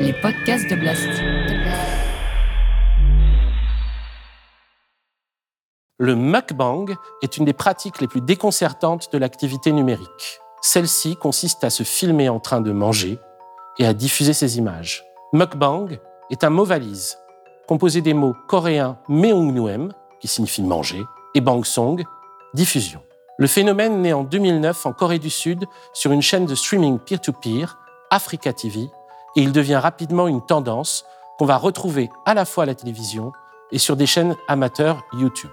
Les 0.00 0.12
podcasts 0.12 0.68
de 0.68 0.76
Blast. 0.76 1.08
Le 5.96 6.14
mukbang 6.14 6.94
est 7.22 7.38
une 7.38 7.46
des 7.46 7.54
pratiques 7.54 8.02
les 8.02 8.08
plus 8.08 8.20
déconcertantes 8.20 9.10
de 9.10 9.16
l'activité 9.16 9.72
numérique. 9.72 10.40
Celle-ci 10.60 11.16
consiste 11.16 11.64
à 11.64 11.70
se 11.70 11.82
filmer 11.82 12.28
en 12.28 12.40
train 12.40 12.60
de 12.60 12.72
manger 12.72 13.18
et 13.78 13.86
à 13.86 13.94
diffuser 13.94 14.34
ses 14.34 14.58
images. 14.58 15.02
Mukbang 15.32 15.98
est 16.30 16.44
un 16.44 16.50
mot 16.50 16.64
valise 16.64 17.16
composé 17.66 18.02
des 18.02 18.12
mots 18.12 18.36
coréens 18.48 18.98
meongnuem, 19.08 19.92
qui 20.20 20.28
signifie 20.28 20.62
manger, 20.62 21.02
et 21.34 21.40
bangsong, 21.40 22.04
diffusion. 22.52 23.00
Le 23.38 23.46
phénomène 23.46 24.02
naît 24.02 24.12
en 24.12 24.24
2009 24.24 24.84
en 24.84 24.92
Corée 24.92 25.18
du 25.18 25.30
Sud 25.30 25.64
sur 25.94 26.12
une 26.12 26.20
chaîne 26.20 26.44
de 26.44 26.54
streaming 26.54 26.98
peer-to-peer, 26.98 27.78
Africa 28.10 28.52
TV, 28.52 28.90
et 29.36 29.42
il 29.42 29.52
devient 29.52 29.76
rapidement 29.76 30.28
une 30.28 30.44
tendance 30.44 31.04
qu'on 31.38 31.46
va 31.46 31.56
retrouver 31.56 32.10
à 32.26 32.34
la 32.34 32.44
fois 32.44 32.64
à 32.64 32.66
la 32.66 32.74
télévision 32.74 33.32
et 33.70 33.78
sur 33.78 33.96
des 33.96 34.06
chaînes 34.06 34.36
amateurs 34.48 35.02
YouTube. 35.12 35.50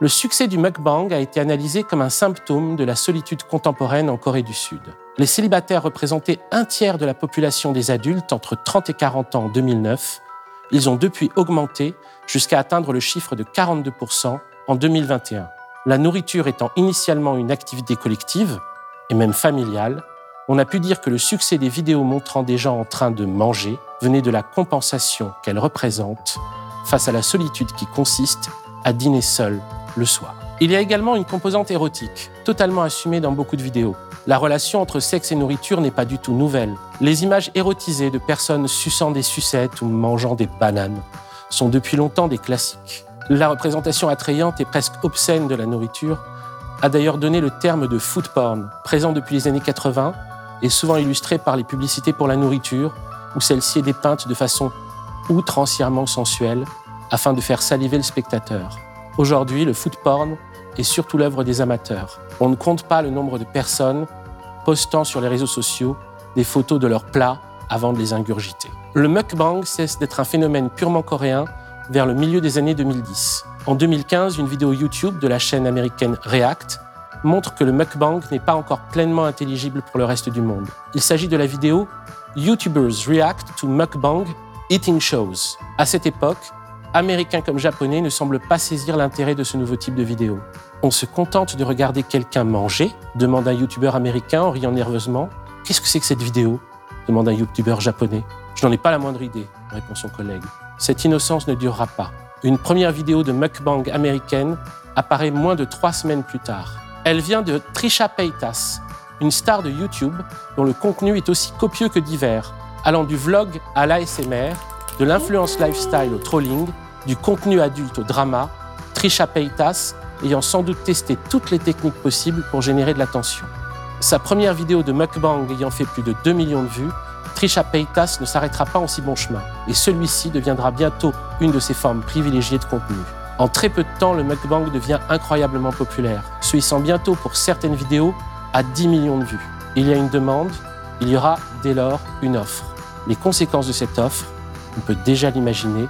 Le 0.00 0.08
succès 0.08 0.48
du 0.48 0.58
mukbang 0.58 1.12
a 1.12 1.18
été 1.18 1.38
analysé 1.38 1.84
comme 1.84 2.02
un 2.02 2.10
symptôme 2.10 2.74
de 2.74 2.82
la 2.82 2.96
solitude 2.96 3.44
contemporaine 3.44 4.10
en 4.10 4.16
Corée 4.16 4.42
du 4.42 4.52
Sud. 4.52 4.82
Les 5.16 5.26
célibataires 5.26 5.84
représentaient 5.84 6.40
un 6.50 6.64
tiers 6.64 6.98
de 6.98 7.06
la 7.06 7.14
population 7.14 7.70
des 7.70 7.92
adultes 7.92 8.32
entre 8.32 8.56
30 8.60 8.90
et 8.90 8.94
40 8.94 9.36
ans 9.36 9.44
en 9.44 9.48
2009. 9.48 10.20
Ils 10.72 10.90
ont 10.90 10.96
depuis 10.96 11.30
augmenté 11.36 11.94
jusqu'à 12.26 12.58
atteindre 12.58 12.92
le 12.92 12.98
chiffre 12.98 13.36
de 13.36 13.44
42% 13.44 14.40
en 14.66 14.74
2021. 14.74 15.48
La 15.86 15.98
nourriture 15.98 16.48
étant 16.48 16.70
initialement 16.74 17.36
une 17.36 17.52
activité 17.52 17.94
collective 17.94 18.58
et 19.08 19.14
même 19.14 19.32
familiale, 19.32 20.02
on 20.52 20.58
a 20.58 20.66
pu 20.66 20.80
dire 20.80 21.00
que 21.00 21.08
le 21.08 21.16
succès 21.16 21.56
des 21.56 21.70
vidéos 21.70 22.04
montrant 22.04 22.42
des 22.42 22.58
gens 22.58 22.78
en 22.78 22.84
train 22.84 23.10
de 23.10 23.24
manger 23.24 23.78
venait 24.02 24.20
de 24.20 24.30
la 24.30 24.42
compensation 24.42 25.32
qu'elle 25.42 25.58
représente 25.58 26.36
face 26.84 27.08
à 27.08 27.12
la 27.12 27.22
solitude 27.22 27.72
qui 27.72 27.86
consiste 27.86 28.50
à 28.84 28.92
dîner 28.92 29.22
seul 29.22 29.62
le 29.96 30.04
soir. 30.04 30.34
Il 30.60 30.70
y 30.70 30.76
a 30.76 30.80
également 30.80 31.16
une 31.16 31.24
composante 31.24 31.70
érotique, 31.70 32.30
totalement 32.44 32.82
assumée 32.82 33.20
dans 33.20 33.32
beaucoup 33.32 33.56
de 33.56 33.62
vidéos. 33.62 33.96
La 34.26 34.36
relation 34.36 34.82
entre 34.82 35.00
sexe 35.00 35.32
et 35.32 35.36
nourriture 35.36 35.80
n'est 35.80 35.90
pas 35.90 36.04
du 36.04 36.18
tout 36.18 36.34
nouvelle. 36.34 36.74
Les 37.00 37.22
images 37.24 37.50
érotisées 37.54 38.10
de 38.10 38.18
personnes 38.18 38.68
suçant 38.68 39.10
des 39.10 39.22
sucettes 39.22 39.80
ou 39.80 39.86
mangeant 39.86 40.34
des 40.34 40.50
bananes 40.60 41.00
sont 41.48 41.70
depuis 41.70 41.96
longtemps 41.96 42.28
des 42.28 42.36
classiques. 42.36 43.06
La 43.30 43.48
représentation 43.48 44.10
attrayante 44.10 44.60
et 44.60 44.66
presque 44.66 45.02
obscène 45.02 45.48
de 45.48 45.54
la 45.54 45.64
nourriture 45.64 46.22
a 46.82 46.90
d'ailleurs 46.90 47.16
donné 47.16 47.40
le 47.40 47.48
terme 47.48 47.88
de 47.88 47.98
food 47.98 48.28
porn, 48.28 48.68
présent 48.84 49.12
depuis 49.12 49.36
les 49.36 49.48
années 49.48 49.60
80 49.60 50.12
et 50.62 50.68
souvent 50.68 50.96
illustré 50.96 51.38
par 51.38 51.56
les 51.56 51.64
publicités 51.64 52.12
pour 52.12 52.28
la 52.28 52.36
nourriture, 52.36 52.94
où 53.36 53.40
celle-ci 53.40 53.80
est 53.80 53.82
dépeinte 53.82 54.28
de 54.28 54.34
façon 54.34 54.70
outrancièrement 55.28 56.06
sensuelle 56.06 56.64
afin 57.10 57.32
de 57.32 57.40
faire 57.40 57.62
saliver 57.62 57.96
le 57.96 58.02
spectateur. 58.02 58.78
Aujourd'hui, 59.18 59.64
le 59.64 59.72
food 59.72 59.96
porn 59.96 60.36
est 60.78 60.82
surtout 60.82 61.18
l'œuvre 61.18 61.44
des 61.44 61.60
amateurs. 61.60 62.18
On 62.40 62.48
ne 62.48 62.54
compte 62.54 62.84
pas 62.84 63.02
le 63.02 63.10
nombre 63.10 63.38
de 63.38 63.44
personnes 63.44 64.06
postant 64.64 65.04
sur 65.04 65.20
les 65.20 65.28
réseaux 65.28 65.46
sociaux 65.46 65.96
des 66.36 66.44
photos 66.44 66.80
de 66.80 66.86
leurs 66.86 67.04
plats 67.04 67.40
avant 67.68 67.92
de 67.92 67.98
les 67.98 68.12
ingurgiter. 68.12 68.70
Le 68.94 69.08
mukbang 69.08 69.64
cesse 69.64 69.98
d'être 69.98 70.20
un 70.20 70.24
phénomène 70.24 70.70
purement 70.70 71.02
coréen 71.02 71.44
vers 71.90 72.06
le 72.06 72.14
milieu 72.14 72.40
des 72.40 72.58
années 72.58 72.74
2010. 72.74 73.44
En 73.66 73.74
2015, 73.74 74.38
une 74.38 74.46
vidéo 74.46 74.72
YouTube 74.72 75.18
de 75.18 75.28
la 75.28 75.38
chaîne 75.38 75.66
américaine 75.66 76.16
React 76.22 76.80
montre 77.24 77.54
que 77.54 77.64
le 77.64 77.72
mukbang 77.72 78.20
n'est 78.30 78.40
pas 78.40 78.54
encore 78.54 78.80
pleinement 78.92 79.24
intelligible 79.24 79.82
pour 79.82 79.98
le 79.98 80.04
reste 80.04 80.28
du 80.28 80.40
monde. 80.40 80.66
Il 80.94 81.00
s'agit 81.00 81.28
de 81.28 81.36
la 81.36 81.46
vidéo 81.46 81.88
YouTubers 82.36 83.06
React 83.06 83.58
to 83.58 83.66
Mukbang 83.66 84.24
Eating 84.70 85.00
Shows. 85.00 85.56
À 85.78 85.86
cette 85.86 86.06
époque, 86.06 86.52
Américains 86.94 87.40
comme 87.40 87.58
Japonais 87.58 88.02
ne 88.02 88.10
semblent 88.10 88.40
pas 88.40 88.58
saisir 88.58 88.98
l'intérêt 88.98 89.34
de 89.34 89.44
ce 89.44 89.56
nouveau 89.56 89.76
type 89.76 89.94
de 89.94 90.02
vidéo. 90.02 90.40
On 90.82 90.90
se 90.90 91.06
contente 91.06 91.56
de 91.56 91.64
regarder 91.64 92.02
quelqu'un 92.02 92.44
manger 92.44 92.90
demande 93.14 93.48
un 93.48 93.52
youtubeur 93.52 93.96
américain 93.96 94.42
en 94.42 94.50
riant 94.50 94.72
nerveusement. 94.72 95.30
Qu'est-ce 95.64 95.80
que 95.80 95.88
c'est 95.88 96.00
que 96.00 96.06
cette 96.06 96.22
vidéo? 96.22 96.60
demande 97.08 97.28
un 97.28 97.32
youtubeur 97.32 97.80
japonais. 97.80 98.24
Je 98.54 98.66
n'en 98.66 98.72
ai 98.72 98.78
pas 98.78 98.90
la 98.90 98.98
moindre 98.98 99.22
idée, 99.22 99.46
répond 99.70 99.94
son 99.94 100.08
collègue. 100.08 100.42
Cette 100.78 101.04
innocence 101.04 101.48
ne 101.48 101.54
durera 101.54 101.86
pas. 101.86 102.10
Une 102.44 102.58
première 102.58 102.92
vidéo 102.92 103.22
de 103.22 103.32
mukbang 103.32 103.84
américaine 103.90 104.58
apparaît 104.94 105.30
moins 105.30 105.54
de 105.54 105.64
trois 105.64 105.92
semaines 105.92 106.22
plus 106.22 106.40
tard. 106.40 106.81
Elle 107.04 107.20
vient 107.20 107.42
de 107.42 107.60
Trisha 107.74 108.08
Paytas, 108.08 108.80
une 109.20 109.32
star 109.32 109.64
de 109.64 109.70
YouTube 109.70 110.14
dont 110.56 110.62
le 110.62 110.72
contenu 110.72 111.16
est 111.16 111.28
aussi 111.28 111.52
copieux 111.58 111.88
que 111.88 111.98
divers, 111.98 112.54
allant 112.84 113.02
du 113.02 113.16
vlog 113.16 113.60
à 113.74 113.86
l'ASMR, 113.86 114.52
de 115.00 115.04
l'influence 115.04 115.58
lifestyle 115.58 116.12
au 116.14 116.18
trolling, 116.18 116.68
du 117.06 117.16
contenu 117.16 117.60
adulte 117.60 117.98
au 117.98 118.04
drama, 118.04 118.50
Trisha 118.94 119.26
Paytas 119.26 119.94
ayant 120.22 120.40
sans 120.40 120.62
doute 120.62 120.84
testé 120.84 121.18
toutes 121.28 121.50
les 121.50 121.58
techniques 121.58 122.00
possibles 122.02 122.44
pour 122.52 122.62
générer 122.62 122.94
de 122.94 123.00
l'attention. 123.00 123.44
Sa 123.98 124.20
première 124.20 124.54
vidéo 124.54 124.84
de 124.84 124.92
mukbang 124.92 125.48
ayant 125.50 125.70
fait 125.70 125.86
plus 125.86 126.04
de 126.04 126.14
2 126.22 126.32
millions 126.32 126.62
de 126.62 126.68
vues, 126.68 126.90
Trisha 127.34 127.64
Paytas 127.64 128.18
ne 128.20 128.26
s'arrêtera 128.26 128.64
pas 128.64 128.78
en 128.78 128.86
si 128.86 129.00
bon 129.00 129.16
chemin, 129.16 129.42
et 129.66 129.74
celui-ci 129.74 130.30
deviendra 130.30 130.70
bientôt 130.70 131.12
une 131.40 131.50
de 131.50 131.58
ses 131.58 131.74
formes 131.74 132.02
privilégiées 132.02 132.58
de 132.58 132.64
contenu. 132.64 132.98
En 133.38 133.48
très 133.48 133.68
peu 133.68 133.82
de 133.82 133.98
temps, 133.98 134.12
le 134.12 134.22
mukbang 134.22 134.70
devient 134.70 135.00
incroyablement 135.08 135.72
populaire, 135.72 136.22
se 136.40 136.56
hissant 136.56 136.80
bientôt 136.80 137.14
pour 137.14 137.36
certaines 137.36 137.74
vidéos 137.74 138.14
à 138.52 138.62
10 138.62 138.88
millions 138.88 139.18
de 139.18 139.24
vues. 139.24 139.48
Il 139.74 139.88
y 139.88 139.92
a 139.92 139.96
une 139.96 140.10
demande, 140.10 140.50
il 141.00 141.08
y 141.08 141.16
aura 141.16 141.38
dès 141.62 141.74
lors 141.74 142.00
une 142.20 142.36
offre. 142.36 142.64
Les 143.06 143.16
conséquences 143.16 143.66
de 143.66 143.72
cette 143.72 143.98
offre, 143.98 144.26
on 144.76 144.80
peut 144.80 144.96
déjà 145.04 145.30
l'imaginer, 145.30 145.88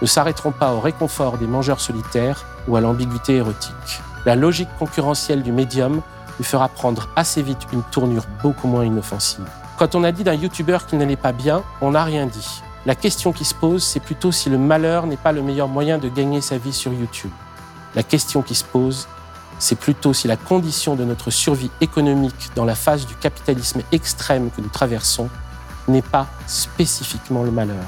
ne 0.00 0.06
s'arrêteront 0.06 0.52
pas 0.52 0.72
au 0.72 0.80
réconfort 0.80 1.38
des 1.38 1.46
mangeurs 1.46 1.80
solitaires 1.80 2.44
ou 2.68 2.76
à 2.76 2.80
l'ambiguïté 2.80 3.36
érotique. 3.36 4.02
La 4.24 4.36
logique 4.36 4.68
concurrentielle 4.78 5.42
du 5.42 5.52
médium 5.52 6.00
lui 6.38 6.44
fera 6.44 6.68
prendre 6.68 7.08
assez 7.16 7.42
vite 7.42 7.66
une 7.72 7.82
tournure 7.82 8.24
beaucoup 8.42 8.68
moins 8.68 8.84
inoffensive. 8.84 9.44
Quand 9.76 9.94
on 9.94 10.04
a 10.04 10.12
dit 10.12 10.24
d'un 10.24 10.34
youtubeur 10.34 10.86
qu'il 10.86 10.98
n'allait 10.98 11.16
pas 11.16 11.32
bien, 11.32 11.62
on 11.80 11.90
n'a 11.90 12.04
rien 12.04 12.26
dit. 12.26 12.62
La 12.86 12.94
question 12.94 13.32
qui 13.32 13.44
se 13.44 13.54
pose, 13.54 13.82
c'est 13.82 14.00
plutôt 14.00 14.32
si 14.32 14.50
le 14.50 14.58
malheur 14.58 15.06
n'est 15.06 15.16
pas 15.16 15.32
le 15.32 15.42
meilleur 15.42 15.68
moyen 15.68 15.98
de 15.98 16.08
gagner 16.08 16.40
sa 16.40 16.58
vie 16.58 16.72
sur 16.72 16.92
YouTube. 16.92 17.30
La 17.94 18.02
question 18.02 18.42
qui 18.42 18.54
se 18.54 18.64
pose, 18.64 19.08
c'est 19.58 19.78
plutôt 19.78 20.12
si 20.12 20.28
la 20.28 20.36
condition 20.36 20.94
de 20.96 21.04
notre 21.04 21.30
survie 21.30 21.70
économique 21.80 22.50
dans 22.56 22.64
la 22.64 22.74
phase 22.74 23.06
du 23.06 23.14
capitalisme 23.14 23.80
extrême 23.92 24.50
que 24.50 24.60
nous 24.60 24.68
traversons 24.68 25.28
n'est 25.88 26.02
pas 26.02 26.26
spécifiquement 26.46 27.42
le 27.42 27.50
malheur 27.50 27.84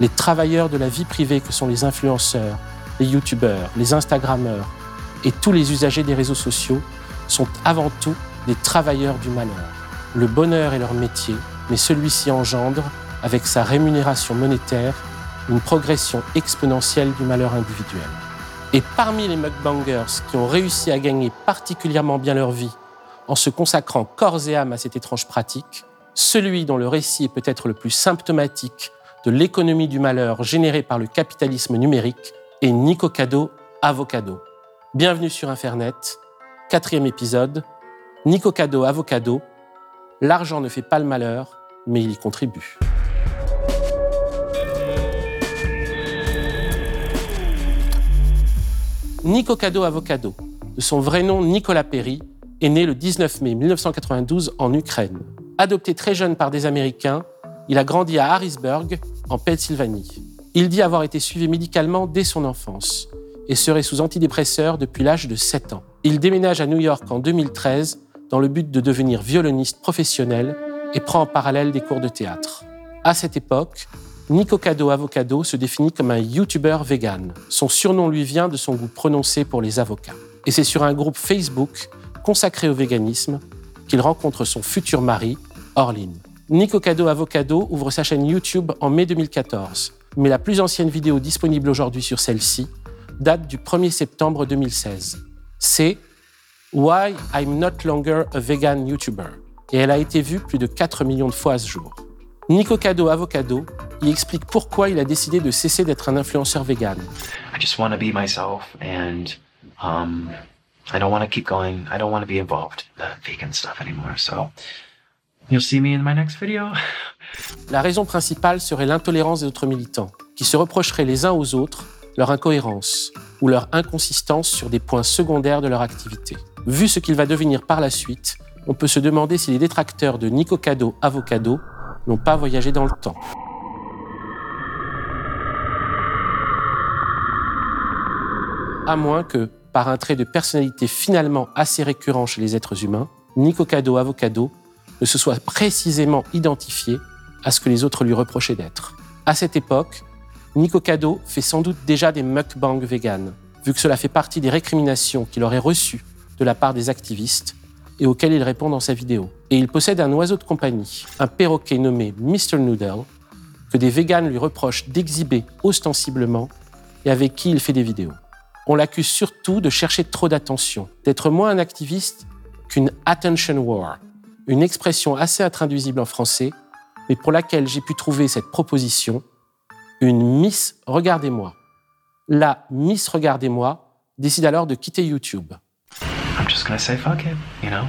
les 0.00 0.08
travailleurs 0.08 0.68
de 0.68 0.76
la 0.76 0.88
vie 0.88 1.04
privée 1.04 1.40
que 1.40 1.52
sont 1.52 1.66
les 1.66 1.84
influenceurs, 1.84 2.58
les 3.00 3.06
youtubeurs, 3.06 3.70
les 3.76 3.92
instagrammeurs 3.94 4.68
et 5.24 5.32
tous 5.32 5.52
les 5.52 5.72
usagers 5.72 6.02
des 6.02 6.14
réseaux 6.14 6.34
sociaux 6.34 6.80
sont 7.28 7.48
avant 7.64 7.90
tout 8.00 8.14
des 8.46 8.54
travailleurs 8.54 9.16
du 9.18 9.28
malheur. 9.28 9.54
Le 10.14 10.26
bonheur 10.26 10.74
est 10.74 10.78
leur 10.78 10.94
métier, 10.94 11.34
mais 11.70 11.76
celui-ci 11.76 12.30
engendre, 12.30 12.82
avec 13.26 13.44
sa 13.44 13.64
rémunération 13.64 14.36
monétaire, 14.36 14.94
une 15.48 15.60
progression 15.60 16.22
exponentielle 16.36 17.12
du 17.14 17.24
malheur 17.24 17.54
individuel. 17.54 18.06
Et 18.72 18.80
parmi 18.96 19.26
les 19.26 19.34
mukbangers 19.34 20.22
qui 20.30 20.36
ont 20.36 20.46
réussi 20.46 20.92
à 20.92 21.00
gagner 21.00 21.32
particulièrement 21.44 22.20
bien 22.20 22.34
leur 22.34 22.52
vie 22.52 22.70
en 23.26 23.34
se 23.34 23.50
consacrant 23.50 24.04
corps 24.04 24.48
et 24.48 24.54
âme 24.54 24.72
à 24.72 24.76
cette 24.76 24.94
étrange 24.94 25.26
pratique, 25.26 25.84
celui 26.14 26.64
dont 26.66 26.76
le 26.76 26.86
récit 26.86 27.24
est 27.24 27.34
peut-être 27.34 27.66
le 27.66 27.74
plus 27.74 27.90
symptomatique 27.90 28.92
de 29.24 29.32
l'économie 29.32 29.88
du 29.88 29.98
malheur 29.98 30.44
générée 30.44 30.84
par 30.84 31.00
le 31.00 31.08
capitalisme 31.08 31.74
numérique 31.78 32.32
et 32.62 32.70
Nico 32.70 33.08
Cado 33.08 33.50
Avocado. 33.82 34.40
Bienvenue 34.94 35.30
sur 35.30 35.50
Internet, 35.50 36.20
quatrième 36.70 37.06
épisode. 37.06 37.64
Nico 38.24 38.52
Cado 38.52 38.84
Avocado. 38.84 39.42
L'argent 40.20 40.60
ne 40.60 40.68
fait 40.68 40.82
pas 40.82 41.00
le 41.00 41.04
malheur, 41.04 41.58
mais 41.88 42.04
il 42.04 42.12
y 42.12 42.16
contribue. 42.16 42.78
Nico 49.26 49.56
Cado 49.56 49.82
Avocado, 49.82 50.36
de 50.76 50.80
son 50.80 51.00
vrai 51.00 51.24
nom 51.24 51.42
Nicolas 51.42 51.82
Perry, 51.82 52.22
est 52.60 52.68
né 52.68 52.86
le 52.86 52.94
19 52.94 53.40
mai 53.40 53.56
1992 53.56 54.54
en 54.58 54.72
Ukraine. 54.72 55.18
Adopté 55.58 55.94
très 55.94 56.14
jeune 56.14 56.36
par 56.36 56.52
des 56.52 56.64
Américains, 56.64 57.24
il 57.68 57.76
a 57.76 57.82
grandi 57.82 58.20
à 58.20 58.32
Harrisburg, 58.32 58.86
en 59.28 59.36
Pennsylvanie. 59.36 60.22
Il 60.54 60.68
dit 60.68 60.80
avoir 60.80 61.02
été 61.02 61.18
suivi 61.18 61.48
médicalement 61.48 62.06
dès 62.06 62.22
son 62.22 62.44
enfance 62.44 63.08
et 63.48 63.56
serait 63.56 63.82
sous 63.82 64.00
antidépresseur 64.00 64.78
depuis 64.78 65.02
l'âge 65.02 65.26
de 65.26 65.34
7 65.34 65.72
ans. 65.72 65.82
Il 66.04 66.20
déménage 66.20 66.60
à 66.60 66.68
New 66.68 66.78
York 66.78 67.02
en 67.10 67.18
2013 67.18 67.98
dans 68.30 68.38
le 68.38 68.46
but 68.46 68.70
de 68.70 68.80
devenir 68.80 69.22
violoniste 69.22 69.82
professionnel 69.82 70.56
et 70.94 71.00
prend 71.00 71.22
en 71.22 71.26
parallèle 71.26 71.72
des 71.72 71.80
cours 71.80 72.00
de 72.00 72.08
théâtre. 72.08 72.64
À 73.02 73.12
cette 73.12 73.36
époque, 73.36 73.88
Nico 74.28 74.58
Cado 74.58 74.90
Avocado 74.90 75.44
se 75.44 75.56
définit 75.56 75.92
comme 75.92 76.10
un 76.10 76.18
YouTuber 76.18 76.78
vegan. 76.84 77.32
Son 77.48 77.68
surnom 77.68 78.08
lui 78.08 78.24
vient 78.24 78.48
de 78.48 78.56
son 78.56 78.74
goût 78.74 78.88
prononcé 78.88 79.44
pour 79.44 79.62
les 79.62 79.78
avocats. 79.78 80.16
Et 80.46 80.50
c'est 80.50 80.64
sur 80.64 80.82
un 80.82 80.94
groupe 80.94 81.16
Facebook 81.16 81.88
consacré 82.24 82.68
au 82.68 82.74
véganisme 82.74 83.38
qu'il 83.86 84.00
rencontre 84.00 84.44
son 84.44 84.62
futur 84.62 85.00
mari, 85.00 85.38
Orline. 85.76 86.18
Nico 86.50 86.80
Cado 86.80 87.06
Avocado 87.06 87.68
ouvre 87.70 87.92
sa 87.92 88.02
chaîne 88.02 88.26
YouTube 88.26 88.72
en 88.80 88.90
mai 88.90 89.06
2014, 89.06 89.92
mais 90.16 90.28
la 90.28 90.40
plus 90.40 90.60
ancienne 90.60 90.88
vidéo 90.88 91.20
disponible 91.20 91.70
aujourd'hui 91.70 92.02
sur 92.02 92.18
celle-ci 92.18 92.66
date 93.20 93.46
du 93.46 93.58
1er 93.58 93.92
septembre 93.92 94.44
2016. 94.44 95.18
C'est 95.60 95.98
Why 96.72 97.14
I'm 97.32 97.60
Not 97.60 97.84
Longer 97.84 98.24
a 98.34 98.40
Vegan 98.40 98.88
YouTuber 98.88 99.28
et 99.72 99.78
elle 99.78 99.92
a 99.92 99.98
été 99.98 100.20
vue 100.20 100.40
plus 100.40 100.58
de 100.58 100.66
4 100.66 101.04
millions 101.04 101.28
de 101.28 101.32
fois 101.32 101.52
à 101.52 101.58
ce 101.58 101.68
jour. 101.68 102.05
Nico 102.48 102.78
Cado 102.78 103.08
Avocado 103.08 103.66
y 104.00 104.10
explique 104.10 104.44
pourquoi 104.44 104.88
il 104.88 105.00
a 105.00 105.04
décidé 105.04 105.40
de 105.40 105.50
cesser 105.50 105.84
d'être 105.84 106.08
un 106.08 106.16
influenceur 106.16 106.62
vegan. 106.62 106.96
I 107.54 107.60
just 107.60 107.78
want 107.78 107.90
to 107.90 107.96
be 107.96 108.12
myself 108.14 108.76
and 108.80 109.24
um, 109.82 110.30
I 110.94 111.00
don't 111.00 111.10
want 111.10 111.22
to 111.22 111.28
keep 111.28 111.48
going. 111.48 111.86
I 111.92 111.98
don't 111.98 112.12
want 112.12 112.20
to 112.20 112.26
be 112.26 112.38
involved 112.38 112.84
in 112.96 113.02
the 113.02 113.28
vegan 113.28 113.52
stuff 113.52 113.80
anymore. 113.80 114.16
So 114.16 114.50
you'll 115.50 115.60
see 115.60 115.80
me 115.80 115.92
in 115.92 116.02
my 116.02 116.14
next 116.14 116.38
video. 116.40 116.68
La 117.70 117.82
raison 117.82 118.04
principale 118.04 118.60
serait 118.60 118.86
l'intolérance 118.86 119.40
des 119.40 119.46
autres 119.46 119.66
militants, 119.66 120.12
qui 120.36 120.44
se 120.44 120.56
reprocheraient 120.56 121.04
les 121.04 121.24
uns 121.24 121.32
aux 121.32 121.56
autres 121.56 121.84
leur 122.16 122.30
incohérence 122.30 123.12
ou 123.42 123.48
leur 123.48 123.68
inconsistance 123.72 124.48
sur 124.48 124.70
des 124.70 124.78
points 124.78 125.02
secondaires 125.02 125.60
de 125.60 125.68
leur 125.68 125.82
activité. 125.82 126.36
Vu 126.66 126.88
ce 126.88 127.00
qu'il 127.00 127.14
va 127.14 127.26
devenir 127.26 127.66
par 127.66 127.80
la 127.80 127.90
suite, 127.90 128.38
on 128.66 128.74
peut 128.74 128.86
se 128.86 129.00
demander 129.00 129.36
si 129.36 129.50
les 129.50 129.58
détracteurs 129.58 130.18
de 130.18 130.28
Nico 130.28 130.56
Cado 130.56 130.94
Avocado 131.02 131.60
n'ont 132.06 132.16
pas 132.16 132.36
voyagé 132.36 132.72
dans 132.72 132.84
le 132.84 132.90
temps. 133.00 133.16
À 138.86 138.96
moins 138.96 139.24
que, 139.24 139.50
par 139.72 139.88
un 139.88 139.96
trait 139.96 140.16
de 140.16 140.24
personnalité 140.24 140.86
finalement 140.86 141.48
assez 141.54 141.82
récurrent 141.82 142.26
chez 142.26 142.40
les 142.40 142.54
êtres 142.54 142.84
humains, 142.84 143.08
Nico 143.36 143.64
Cado 143.64 143.96
Avocado 143.96 144.52
ne 145.00 145.06
se 145.06 145.18
soit 145.18 145.40
précisément 145.40 146.24
identifié 146.32 146.98
à 147.44 147.50
ce 147.50 147.60
que 147.60 147.68
les 147.68 147.84
autres 147.84 148.04
lui 148.04 148.14
reprochaient 148.14 148.54
d'être. 148.54 148.96
À 149.26 149.34
cette 149.34 149.56
époque, 149.56 150.04
Nico 150.54 150.80
Cado 150.80 151.20
fait 151.26 151.40
sans 151.40 151.62
doute 151.62 151.76
déjà 151.86 152.12
des 152.12 152.22
mukbangs 152.22 152.78
vegan, 152.78 153.34
vu 153.64 153.74
que 153.74 153.80
cela 153.80 153.96
fait 153.96 154.08
partie 154.08 154.40
des 154.40 154.50
récriminations 154.50 155.24
qu'il 155.24 155.44
aurait 155.44 155.58
reçues 155.58 156.04
de 156.38 156.44
la 156.44 156.54
part 156.54 156.72
des 156.72 156.88
activistes 156.88 157.56
et 157.98 158.06
auxquelles 158.06 158.32
il 158.32 158.42
répond 158.42 158.70
dans 158.70 158.80
sa 158.80 158.94
vidéo. 158.94 159.30
Et 159.50 159.58
il 159.58 159.68
possède 159.68 160.00
un 160.00 160.12
oiseau 160.12 160.36
de 160.36 160.44
compagnie, 160.44 161.06
un 161.18 161.26
perroquet 161.26 161.78
nommé 161.78 162.12
Mr. 162.18 162.58
Noodle, 162.58 163.04
que 163.72 163.78
des 163.78 163.90
véganes 163.90 164.28
lui 164.28 164.38
reprochent 164.38 164.88
d'exhiber 164.88 165.44
ostensiblement 165.62 166.48
et 167.04 167.10
avec 167.10 167.34
qui 167.34 167.50
il 167.50 167.60
fait 167.60 167.72
des 167.72 167.82
vidéos. 167.82 168.12
On 168.66 168.74
l'accuse 168.74 169.06
surtout 169.06 169.60
de 169.60 169.70
chercher 169.70 170.02
trop 170.04 170.28
d'attention, 170.28 170.88
d'être 171.04 171.30
moins 171.30 171.50
un 171.50 171.58
activiste 171.58 172.26
qu'une 172.68 172.90
attention 173.04 173.58
war, 173.58 173.98
une 174.48 174.62
expression 174.62 175.14
assez 175.14 175.44
intraduisible 175.44 176.00
en 176.00 176.04
français, 176.04 176.50
mais 177.08 177.14
pour 177.14 177.30
laquelle 177.30 177.68
j'ai 177.68 177.80
pu 177.80 177.94
trouver 177.94 178.26
cette 178.26 178.50
proposition, 178.50 179.22
une 180.00 180.40
Miss 180.40 180.76
Regardez-moi. 180.86 181.54
La 182.28 182.66
Miss 182.70 183.08
Regardez-moi 183.08 184.02
décide 184.18 184.44
alors 184.44 184.66
de 184.66 184.74
quitter 184.74 185.04
YouTube. 185.04 185.52
I'm 186.38 186.48
just 186.48 186.66
say 186.78 186.96
fuck 186.96 187.24
it, 187.24 187.36
you 187.62 187.70
know? 187.70 187.86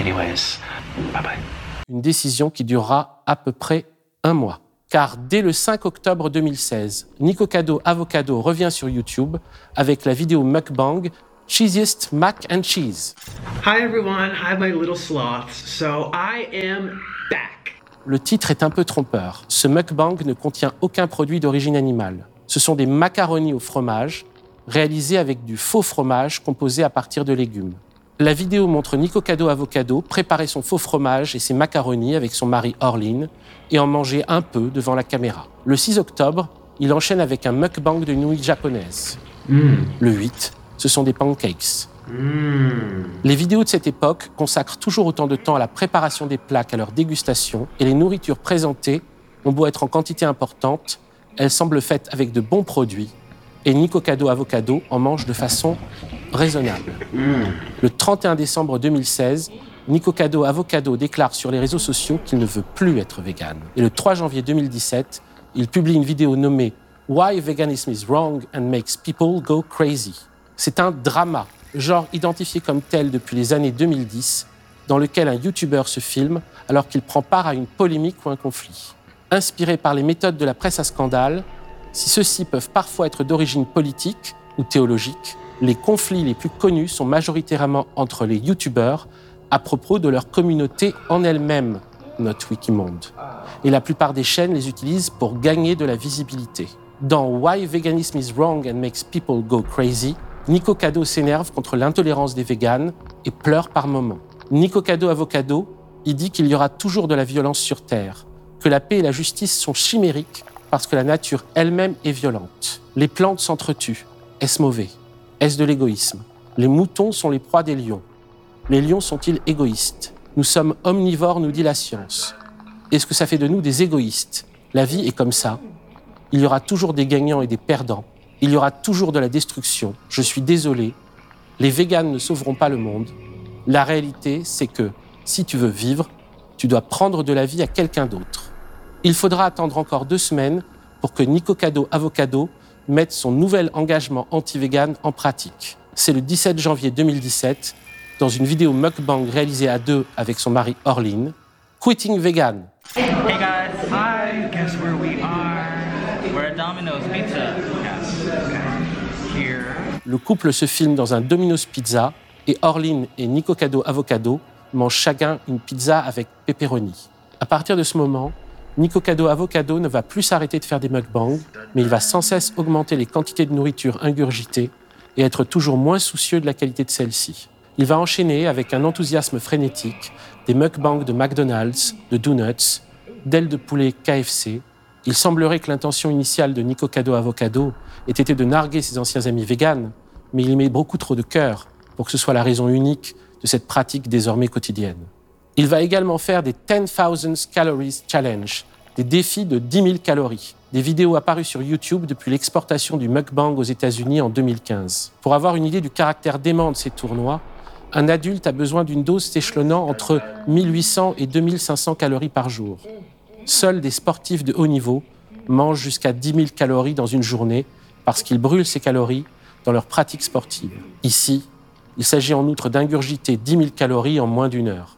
Anyways, 0.00 0.58
bye 1.12 1.22
bye. 1.22 1.38
Une 1.90 2.00
décision 2.00 2.48
qui 2.48 2.64
durera 2.64 3.22
à 3.26 3.36
peu 3.36 3.52
près 3.52 3.84
un 4.24 4.32
mois. 4.32 4.60
Car 4.88 5.18
dès 5.18 5.42
le 5.42 5.52
5 5.52 5.84
octobre 5.84 6.30
2016, 6.30 7.08
Nico 7.20 7.46
Cado 7.46 7.82
Avocado 7.84 8.40
revient 8.40 8.70
sur 8.70 8.88
YouTube 8.88 9.36
avec 9.76 10.06
la 10.06 10.14
vidéo 10.14 10.42
mukbang 10.42 11.10
Cheesiest 11.46 12.12
Mac 12.12 12.46
and 12.50 12.62
Cheese. 12.62 13.14
Hi 13.66 13.82
everyone, 13.82 14.30
I'm 14.42 14.58
my 14.60 14.72
little 14.72 14.96
sloths. 14.96 15.52
So 15.52 16.10
I 16.14 16.48
am 16.56 16.98
back. 17.30 17.76
Le 18.06 18.18
titre 18.18 18.50
est 18.50 18.62
un 18.62 18.70
peu 18.70 18.86
trompeur. 18.86 19.42
Ce 19.48 19.68
mukbang 19.68 20.16
ne 20.24 20.32
contient 20.32 20.72
aucun 20.80 21.08
produit 21.08 21.40
d'origine 21.40 21.76
animale. 21.76 22.26
Ce 22.46 22.58
sont 22.58 22.74
des 22.74 22.86
macaronis 22.86 23.52
au 23.52 23.58
fromage, 23.58 24.24
réalisés 24.66 25.18
avec 25.18 25.44
du 25.44 25.58
faux 25.58 25.82
fromage 25.82 26.42
composé 26.42 26.82
à 26.82 26.88
partir 26.88 27.26
de 27.26 27.34
légumes. 27.34 27.74
La 28.20 28.34
vidéo 28.34 28.66
montre 28.66 28.98
Nico 28.98 29.22
Cado 29.22 29.48
Avocado 29.48 30.02
préparer 30.02 30.46
son 30.46 30.60
faux 30.60 30.76
fromage 30.76 31.34
et 31.34 31.38
ses 31.38 31.54
macaronis 31.54 32.16
avec 32.16 32.34
son 32.34 32.44
mari 32.44 32.76
Orline 32.80 33.30
et 33.70 33.78
en 33.78 33.86
manger 33.86 34.24
un 34.28 34.42
peu 34.42 34.68
devant 34.68 34.94
la 34.94 35.02
caméra. 35.02 35.46
Le 35.64 35.74
6 35.74 35.98
octobre, 35.98 36.50
il 36.80 36.92
enchaîne 36.92 37.20
avec 37.20 37.46
un 37.46 37.52
mukbang 37.52 38.00
de 38.00 38.12
nouilles 38.12 38.42
japonaises. 38.42 39.18
Le 39.48 40.10
8, 40.10 40.52
ce 40.76 40.86
sont 40.86 41.02
des 41.02 41.14
pancakes. 41.14 41.88
Les 43.24 43.34
vidéos 43.34 43.64
de 43.64 43.68
cette 43.70 43.86
époque 43.86 44.30
consacrent 44.36 44.76
toujours 44.76 45.06
autant 45.06 45.26
de 45.26 45.36
temps 45.36 45.54
à 45.54 45.58
la 45.58 45.68
préparation 45.68 46.26
des 46.26 46.36
plats 46.36 46.64
qu'à 46.64 46.76
leur 46.76 46.92
dégustation, 46.92 47.68
et 47.78 47.86
les 47.86 47.94
nourritures 47.94 48.36
présentées 48.36 49.00
ont 49.46 49.52
beau 49.52 49.64
être 49.64 49.82
en 49.82 49.86
quantité 49.86 50.26
importante, 50.26 51.00
elles 51.38 51.50
semblent 51.50 51.80
faites 51.80 52.10
avec 52.12 52.32
de 52.32 52.42
bons 52.42 52.64
produits, 52.64 53.08
et 53.64 53.72
Nico 53.72 54.02
Cado 54.02 54.28
Avocado 54.28 54.82
en 54.90 54.98
mange 54.98 55.24
de 55.24 55.32
façon 55.32 55.78
raisonnable. 56.32 56.92
Le 57.12 57.90
31 57.90 58.34
décembre 58.34 58.78
2016, 58.78 59.50
Nico 59.88 60.12
Cado 60.12 60.44
Avocado 60.44 60.96
déclare 60.96 61.34
sur 61.34 61.50
les 61.50 61.58
réseaux 61.58 61.78
sociaux 61.78 62.20
qu'il 62.24 62.38
ne 62.38 62.46
veut 62.46 62.64
plus 62.74 62.98
être 62.98 63.22
vegan. 63.22 63.56
Et 63.76 63.80
le 63.80 63.90
3 63.90 64.14
janvier 64.14 64.42
2017, 64.42 65.22
il 65.54 65.68
publie 65.68 65.94
une 65.94 66.04
vidéo 66.04 66.36
nommée 66.36 66.72
Why 67.08 67.40
Veganism 67.40 67.90
is 67.90 68.04
Wrong 68.06 68.44
and 68.54 68.62
Makes 68.62 68.96
People 69.02 69.42
Go 69.42 69.64
Crazy. 69.68 70.14
C'est 70.56 70.78
un 70.78 70.92
drama, 70.92 71.46
genre 71.74 72.06
identifié 72.12 72.60
comme 72.60 72.82
tel 72.82 73.10
depuis 73.10 73.36
les 73.36 73.52
années 73.52 73.72
2010, 73.72 74.46
dans 74.86 74.98
lequel 74.98 75.26
un 75.28 75.34
YouTuber 75.34 75.82
se 75.86 76.00
filme 76.00 76.40
alors 76.68 76.86
qu'il 76.86 77.02
prend 77.02 77.22
part 77.22 77.46
à 77.46 77.54
une 77.54 77.66
polémique 77.66 78.24
ou 78.24 78.30
un 78.30 78.36
conflit. 78.36 78.94
Inspiré 79.32 79.76
par 79.76 79.94
les 79.94 80.02
méthodes 80.02 80.36
de 80.36 80.44
la 80.44 80.54
presse 80.54 80.78
à 80.78 80.84
scandale, 80.84 81.42
si 81.92 82.08
ceux-ci 82.08 82.44
peuvent 82.44 82.70
parfois 82.70 83.06
être 83.06 83.24
d'origine 83.24 83.66
politique 83.66 84.36
ou 84.58 84.62
théologique, 84.62 85.36
les 85.60 85.74
conflits 85.74 86.24
les 86.24 86.34
plus 86.34 86.48
connus 86.48 86.88
sont 86.88 87.04
majoritairement 87.04 87.86
entre 87.96 88.26
les 88.26 88.36
YouTubers 88.36 89.08
à 89.50 89.58
propos 89.58 89.98
de 89.98 90.08
leur 90.08 90.30
communauté 90.30 90.94
en 91.08 91.24
elle-même, 91.24 91.80
note 92.18 92.48
Wikimonde. 92.50 93.06
Et 93.64 93.70
la 93.70 93.80
plupart 93.80 94.14
des 94.14 94.22
chaînes 94.22 94.54
les 94.54 94.68
utilisent 94.68 95.10
pour 95.10 95.38
gagner 95.38 95.76
de 95.76 95.84
la 95.84 95.96
visibilité. 95.96 96.68
Dans 97.00 97.26
Why 97.26 97.66
Veganism 97.66 98.18
is 98.18 98.32
Wrong 98.36 98.66
and 98.68 98.74
Makes 98.74 99.04
People 99.10 99.42
Go 99.42 99.62
Crazy, 99.62 100.14
Nico 100.48 100.74
Cado 100.74 101.04
s'énerve 101.04 101.52
contre 101.52 101.76
l'intolérance 101.76 102.34
des 102.34 102.42
véganes 102.42 102.92
et 103.24 103.30
pleure 103.30 103.68
par 103.68 103.86
moments. 103.86 104.18
Nico 104.50 104.82
Cado 104.82 105.08
Avocado, 105.08 105.68
il 106.04 106.14
dit 106.14 106.30
qu'il 106.30 106.46
y 106.46 106.54
aura 106.54 106.68
toujours 106.68 107.08
de 107.08 107.14
la 107.14 107.24
violence 107.24 107.58
sur 107.58 107.82
Terre, 107.82 108.26
que 108.60 108.68
la 108.68 108.80
paix 108.80 108.98
et 108.98 109.02
la 109.02 109.12
justice 109.12 109.58
sont 109.58 109.74
chimériques 109.74 110.44
parce 110.70 110.86
que 110.86 110.96
la 110.96 111.04
nature 111.04 111.44
elle-même 111.54 111.94
est 112.04 112.12
violente. 112.12 112.80
Les 112.96 113.08
plantes 113.08 113.40
s'entretuent. 113.40 114.06
Est-ce 114.40 114.62
mauvais? 114.62 114.88
Est-ce 115.40 115.56
de 115.56 115.64
l'égoïsme? 115.64 116.22
Les 116.58 116.68
moutons 116.68 117.12
sont 117.12 117.30
les 117.30 117.38
proies 117.38 117.62
des 117.62 117.74
lions. 117.74 118.02
Les 118.68 118.82
lions 118.82 119.00
sont-ils 119.00 119.40
égoïstes? 119.46 120.12
Nous 120.36 120.44
sommes 120.44 120.74
omnivores, 120.84 121.40
nous 121.40 121.50
dit 121.50 121.62
la 121.62 121.72
science. 121.72 122.34
Est-ce 122.92 123.06
que 123.06 123.14
ça 123.14 123.26
fait 123.26 123.38
de 123.38 123.48
nous 123.48 123.62
des 123.62 123.82
égoïstes? 123.82 124.46
La 124.74 124.84
vie 124.84 125.08
est 125.08 125.16
comme 125.16 125.32
ça. 125.32 125.58
Il 126.30 126.40
y 126.40 126.46
aura 126.46 126.60
toujours 126.60 126.92
des 126.92 127.06
gagnants 127.06 127.40
et 127.40 127.46
des 127.46 127.56
perdants. 127.56 128.04
Il 128.42 128.50
y 128.50 128.56
aura 128.56 128.70
toujours 128.70 129.12
de 129.12 129.18
la 129.18 129.30
destruction. 129.30 129.94
Je 130.10 130.20
suis 130.20 130.42
désolé. 130.42 130.92
Les 131.58 131.70
véganes 131.70 132.12
ne 132.12 132.18
sauveront 132.18 132.54
pas 132.54 132.68
le 132.68 132.76
monde. 132.76 133.08
La 133.66 133.84
réalité, 133.84 134.42
c'est 134.44 134.66
que 134.66 134.90
si 135.24 135.46
tu 135.46 135.56
veux 135.56 135.68
vivre, 135.68 136.10
tu 136.58 136.68
dois 136.68 136.82
prendre 136.82 137.22
de 137.24 137.32
la 137.32 137.46
vie 137.46 137.62
à 137.62 137.66
quelqu'un 137.66 138.04
d'autre. 138.04 138.52
Il 139.04 139.14
faudra 139.14 139.46
attendre 139.46 139.78
encore 139.78 140.04
deux 140.04 140.18
semaines 140.18 140.62
pour 141.00 141.14
que 141.14 141.22
Nico 141.22 141.54
Cado 141.54 141.88
Avocado 141.90 142.50
mette 142.88 143.12
son 143.12 143.30
nouvel 143.30 143.70
engagement 143.72 144.26
anti-vegan 144.30 144.94
en 145.02 145.12
pratique. 145.12 145.76
C'est 145.94 146.12
le 146.12 146.20
17 146.20 146.58
janvier 146.58 146.90
2017, 146.90 147.74
dans 148.18 148.28
une 148.28 148.44
vidéo 148.44 148.72
mukbang 148.72 149.28
réalisée 149.30 149.68
à 149.68 149.78
deux 149.78 150.06
avec 150.16 150.38
son 150.38 150.50
mari 150.50 150.76
Orline, 150.84 151.32
Quitting 151.80 152.18
Vegan. 152.18 152.64
Hey 152.96 153.06
guys. 153.38 153.70
Hi. 153.90 154.48
Guess 154.52 154.76
where 154.82 154.94
we 154.94 155.22
are? 155.22 155.64
We're 156.34 156.46
at 156.46 156.56
Domino's 156.56 157.02
Pizza. 157.12 157.54
Yes. 157.82 158.26
Here. 159.34 159.76
Le 160.04 160.18
couple 160.18 160.52
se 160.52 160.66
filme 160.66 160.94
dans 160.94 161.14
un 161.14 161.20
Domino's 161.20 161.66
Pizza 161.66 162.12
et 162.46 162.58
Orline 162.62 163.06
et 163.16 163.26
Nico 163.26 163.54
Cado 163.54 163.82
Avocado 163.86 164.40
mangent 164.74 164.96
chacun 164.96 165.38
une 165.48 165.60
pizza 165.60 166.00
avec 166.00 166.26
pepperoni. 166.46 167.08
À 167.40 167.46
partir 167.46 167.76
de 167.76 167.82
ce 167.82 167.96
moment, 167.96 168.32
Nico 168.78 169.00
Cado 169.00 169.26
Avocado 169.26 169.80
ne 169.80 169.88
va 169.88 170.02
plus 170.02 170.22
s'arrêter 170.22 170.60
de 170.60 170.64
faire 170.64 170.78
des 170.78 170.88
mukbangs, 170.88 171.40
mais 171.74 171.82
il 171.82 171.88
va 171.88 171.98
sans 171.98 172.22
cesse 172.22 172.52
augmenter 172.56 172.94
les 172.96 173.06
quantités 173.06 173.44
de 173.44 173.52
nourriture 173.52 173.98
ingurgitées 174.00 174.70
et 175.16 175.22
être 175.22 175.42
toujours 175.42 175.76
moins 175.76 175.98
soucieux 175.98 176.40
de 176.40 176.46
la 176.46 176.54
qualité 176.54 176.84
de 176.84 176.90
celle-ci. 176.90 177.48
Il 177.78 177.86
va 177.86 177.98
enchaîner 177.98 178.46
avec 178.46 178.72
un 178.72 178.84
enthousiasme 178.84 179.40
frénétique 179.40 180.12
des 180.46 180.54
mukbangs 180.54 181.02
de 181.02 181.12
McDonald's, 181.12 181.96
de 182.12 182.16
Donuts, 182.16 182.82
d'ailes 183.26 183.48
de 183.48 183.56
poulet 183.56 183.92
KFC. 183.92 184.62
Il 185.04 185.14
semblerait 185.14 185.58
que 185.58 185.70
l'intention 185.70 186.08
initiale 186.08 186.54
de 186.54 186.62
Nico 186.62 186.86
Cado 186.86 187.14
Avocado 187.14 187.72
ait 188.06 188.12
été 188.12 188.34
de 188.36 188.44
narguer 188.44 188.82
ses 188.82 188.98
anciens 188.98 189.26
amis 189.26 189.44
véganes, 189.44 189.90
mais 190.32 190.44
il 190.44 190.56
met 190.56 190.68
beaucoup 190.68 190.96
trop 190.96 191.16
de 191.16 191.22
cœur 191.22 191.66
pour 191.96 192.06
que 192.06 192.12
ce 192.12 192.18
soit 192.18 192.34
la 192.34 192.44
raison 192.44 192.68
unique 192.68 193.16
de 193.42 193.46
cette 193.48 193.66
pratique 193.66 194.08
désormais 194.08 194.48
quotidienne. 194.48 195.06
Il 195.56 195.66
va 195.66 195.82
également 195.82 196.18
faire 196.18 196.42
des 196.42 196.52
10,000 196.52 197.34
Calories 197.52 198.02
Challenge, 198.06 198.64
des 198.96 199.04
défis 199.04 199.44
de 199.44 199.58
10 199.58 199.82
000 199.82 199.94
calories, 200.02 200.54
des 200.72 200.80
vidéos 200.80 201.16
apparues 201.16 201.44
sur 201.44 201.60
YouTube 201.60 202.06
depuis 202.06 202.30
l'exportation 202.30 202.96
du 202.96 203.08
mukbang 203.08 203.56
aux 203.56 203.64
États-Unis 203.64 204.20
en 204.20 204.28
2015. 204.28 205.12
Pour 205.20 205.34
avoir 205.34 205.56
une 205.56 205.64
idée 205.64 205.80
du 205.80 205.90
caractère 205.90 206.38
dément 206.38 206.70
de 206.70 206.76
ces 206.76 206.90
tournois, 206.90 207.40
un 207.92 208.08
adulte 208.08 208.46
a 208.46 208.52
besoin 208.52 208.84
d'une 208.84 209.02
dose 209.02 209.24
s'échelonnant 209.24 209.88
entre 209.88 210.22
1800 210.46 211.16
et 211.18 211.26
2500 211.26 211.96
calories 211.96 212.28
par 212.28 212.48
jour. 212.48 212.78
Seuls 213.44 213.80
des 213.80 213.90
sportifs 213.90 214.44
de 214.44 214.52
haut 214.52 214.68
niveau 214.68 215.02
mangent 215.48 215.80
jusqu'à 215.80 216.12
10 216.12 216.34
000 216.34 216.46
calories 216.54 216.94
dans 216.94 217.06
une 217.06 217.24
journée 217.24 217.66
parce 218.04 218.22
qu'ils 218.22 218.38
brûlent 218.38 218.66
ces 218.66 218.78
calories 218.78 219.24
dans 219.64 219.72
leur 219.72 219.86
pratique 219.86 220.22
sportive. 220.22 220.70
Ici, 221.02 221.48
il 221.98 222.04
s'agit 222.04 222.34
en 222.34 222.46
outre 222.46 222.68
d'ingurgiter 222.68 223.36
10 223.36 223.50
000 223.50 223.62
calories 223.74 224.20
en 224.20 224.28
moins 224.28 224.48
d'une 224.48 224.68
heure. 224.68 224.96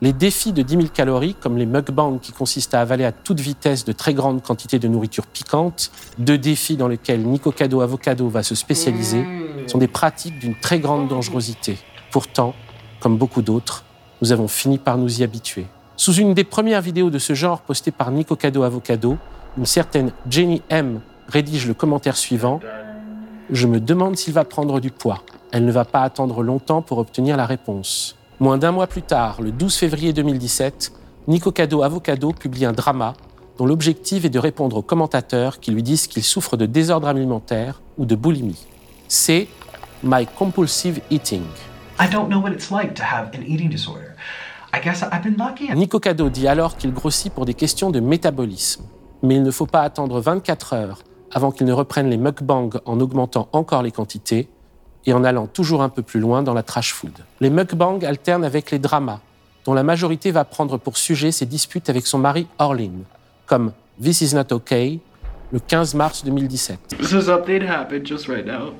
Les 0.00 0.12
défis 0.12 0.52
de 0.52 0.62
10 0.62 0.76
000 0.76 0.86
calories, 0.94 1.34
comme 1.34 1.58
les 1.58 1.66
mukbangs 1.66 2.18
qui 2.18 2.30
consistent 2.30 2.74
à 2.74 2.80
avaler 2.80 3.04
à 3.04 3.10
toute 3.10 3.40
vitesse 3.40 3.84
de 3.84 3.90
très 3.90 4.14
grandes 4.14 4.42
quantités 4.42 4.78
de 4.78 4.86
nourriture 4.86 5.26
piquante, 5.26 5.90
deux 6.18 6.38
défis 6.38 6.76
dans 6.76 6.86
lesquels 6.86 7.22
Nico 7.22 7.50
Cado 7.50 7.80
Avocado 7.80 8.28
va 8.28 8.44
se 8.44 8.54
spécialiser, 8.54 9.24
sont 9.66 9.78
des 9.78 9.88
pratiques 9.88 10.38
d'une 10.38 10.54
très 10.54 10.78
grande 10.78 11.08
dangerosité. 11.08 11.78
Pourtant, 12.12 12.54
comme 13.00 13.16
beaucoup 13.16 13.42
d'autres, 13.42 13.84
nous 14.22 14.30
avons 14.30 14.46
fini 14.46 14.78
par 14.78 14.98
nous 14.98 15.20
y 15.20 15.24
habituer. 15.24 15.66
Sous 15.96 16.14
une 16.14 16.32
des 16.32 16.44
premières 16.44 16.80
vidéos 16.80 17.10
de 17.10 17.18
ce 17.18 17.34
genre 17.34 17.60
postée 17.60 17.90
par 17.90 18.12
Nico 18.12 18.36
Cado 18.36 18.62
Avocado, 18.62 19.18
une 19.56 19.66
certaine 19.66 20.12
Jenny 20.30 20.62
M 20.68 21.00
rédige 21.28 21.66
le 21.66 21.74
commentaire 21.74 22.16
suivant 22.16 22.60
Je 23.50 23.66
me 23.66 23.80
demande 23.80 24.16
s'il 24.16 24.32
va 24.32 24.44
prendre 24.44 24.78
du 24.78 24.92
poids. 24.92 25.24
Elle 25.50 25.64
ne 25.64 25.72
va 25.72 25.84
pas 25.84 26.02
attendre 26.02 26.42
longtemps 26.42 26.82
pour 26.82 26.98
obtenir 26.98 27.36
la 27.36 27.46
réponse. 27.46 28.17
Moins 28.40 28.56
d'un 28.56 28.70
mois 28.70 28.86
plus 28.86 29.02
tard, 29.02 29.42
le 29.42 29.50
12 29.50 29.74
février 29.74 30.12
2017, 30.12 30.92
Nico 31.26 31.50
Cado 31.50 31.82
Avocado 31.82 32.32
publie 32.32 32.66
un 32.66 32.72
drama 32.72 33.14
dont 33.58 33.66
l'objectif 33.66 34.24
est 34.24 34.30
de 34.30 34.38
répondre 34.38 34.76
aux 34.76 34.82
commentateurs 34.82 35.58
qui 35.58 35.72
lui 35.72 35.82
disent 35.82 36.06
qu'il 36.06 36.22
souffre 36.22 36.56
de 36.56 36.64
désordre 36.64 37.08
alimentaire 37.08 37.82
ou 37.96 38.06
de 38.06 38.14
boulimie. 38.14 38.64
C'est 39.08 39.48
My 40.04 40.24
Compulsive 40.38 41.00
Eating. 41.10 41.42
I 42.00 42.08
don't 42.08 42.28
know 42.28 42.38
what 42.40 42.52
it's 42.52 42.70
like 42.70 42.94
to 42.94 43.02
have 43.02 43.30
an 43.34 43.42
eating 43.44 43.70
disorder. 43.70 44.14
I 44.72 44.80
guess 44.80 45.02
I've 45.02 45.24
been 45.24 45.36
lucky. 45.36 45.74
Nico 45.74 45.98
Cado 45.98 46.28
dit 46.28 46.46
alors 46.46 46.76
qu'il 46.76 46.92
grossit 46.92 47.32
pour 47.32 47.44
des 47.44 47.54
questions 47.54 47.90
de 47.90 47.98
métabolisme. 47.98 48.84
Mais 49.24 49.34
il 49.34 49.42
ne 49.42 49.50
faut 49.50 49.66
pas 49.66 49.82
attendre 49.82 50.20
24 50.20 50.74
heures 50.74 51.02
avant 51.32 51.50
qu'il 51.50 51.66
ne 51.66 51.72
reprenne 51.72 52.08
les 52.08 52.16
mukbangs 52.16 52.78
en 52.84 53.00
augmentant 53.00 53.48
encore 53.52 53.82
les 53.82 53.90
quantités 53.90 54.48
et 55.06 55.12
en 55.12 55.24
allant 55.24 55.46
toujours 55.46 55.82
un 55.82 55.88
peu 55.88 56.02
plus 56.02 56.20
loin 56.20 56.42
dans 56.42 56.54
la 56.54 56.62
trash 56.62 56.92
food. 56.92 57.12
Les 57.40 57.50
mukbangs 57.50 58.00
alternent 58.04 58.44
avec 58.44 58.70
les 58.70 58.78
dramas, 58.78 59.20
dont 59.64 59.74
la 59.74 59.82
majorité 59.82 60.30
va 60.30 60.44
prendre 60.44 60.78
pour 60.78 60.96
sujet 60.96 61.32
ses 61.32 61.46
disputes 61.46 61.90
avec 61.90 62.06
son 62.06 62.18
mari 62.18 62.46
Orlin, 62.58 63.04
comme 63.46 63.72
This 64.02 64.20
Is 64.20 64.34
Not 64.34 64.52
Okay, 64.52 65.00
le 65.52 65.58
15 65.58 65.94
mars 65.94 66.22
2017. 66.24 66.78
So 67.02 67.20
something 67.20 67.62
happened 67.62 68.04
just 68.06 68.28
right 68.28 68.44
now. 68.44 68.74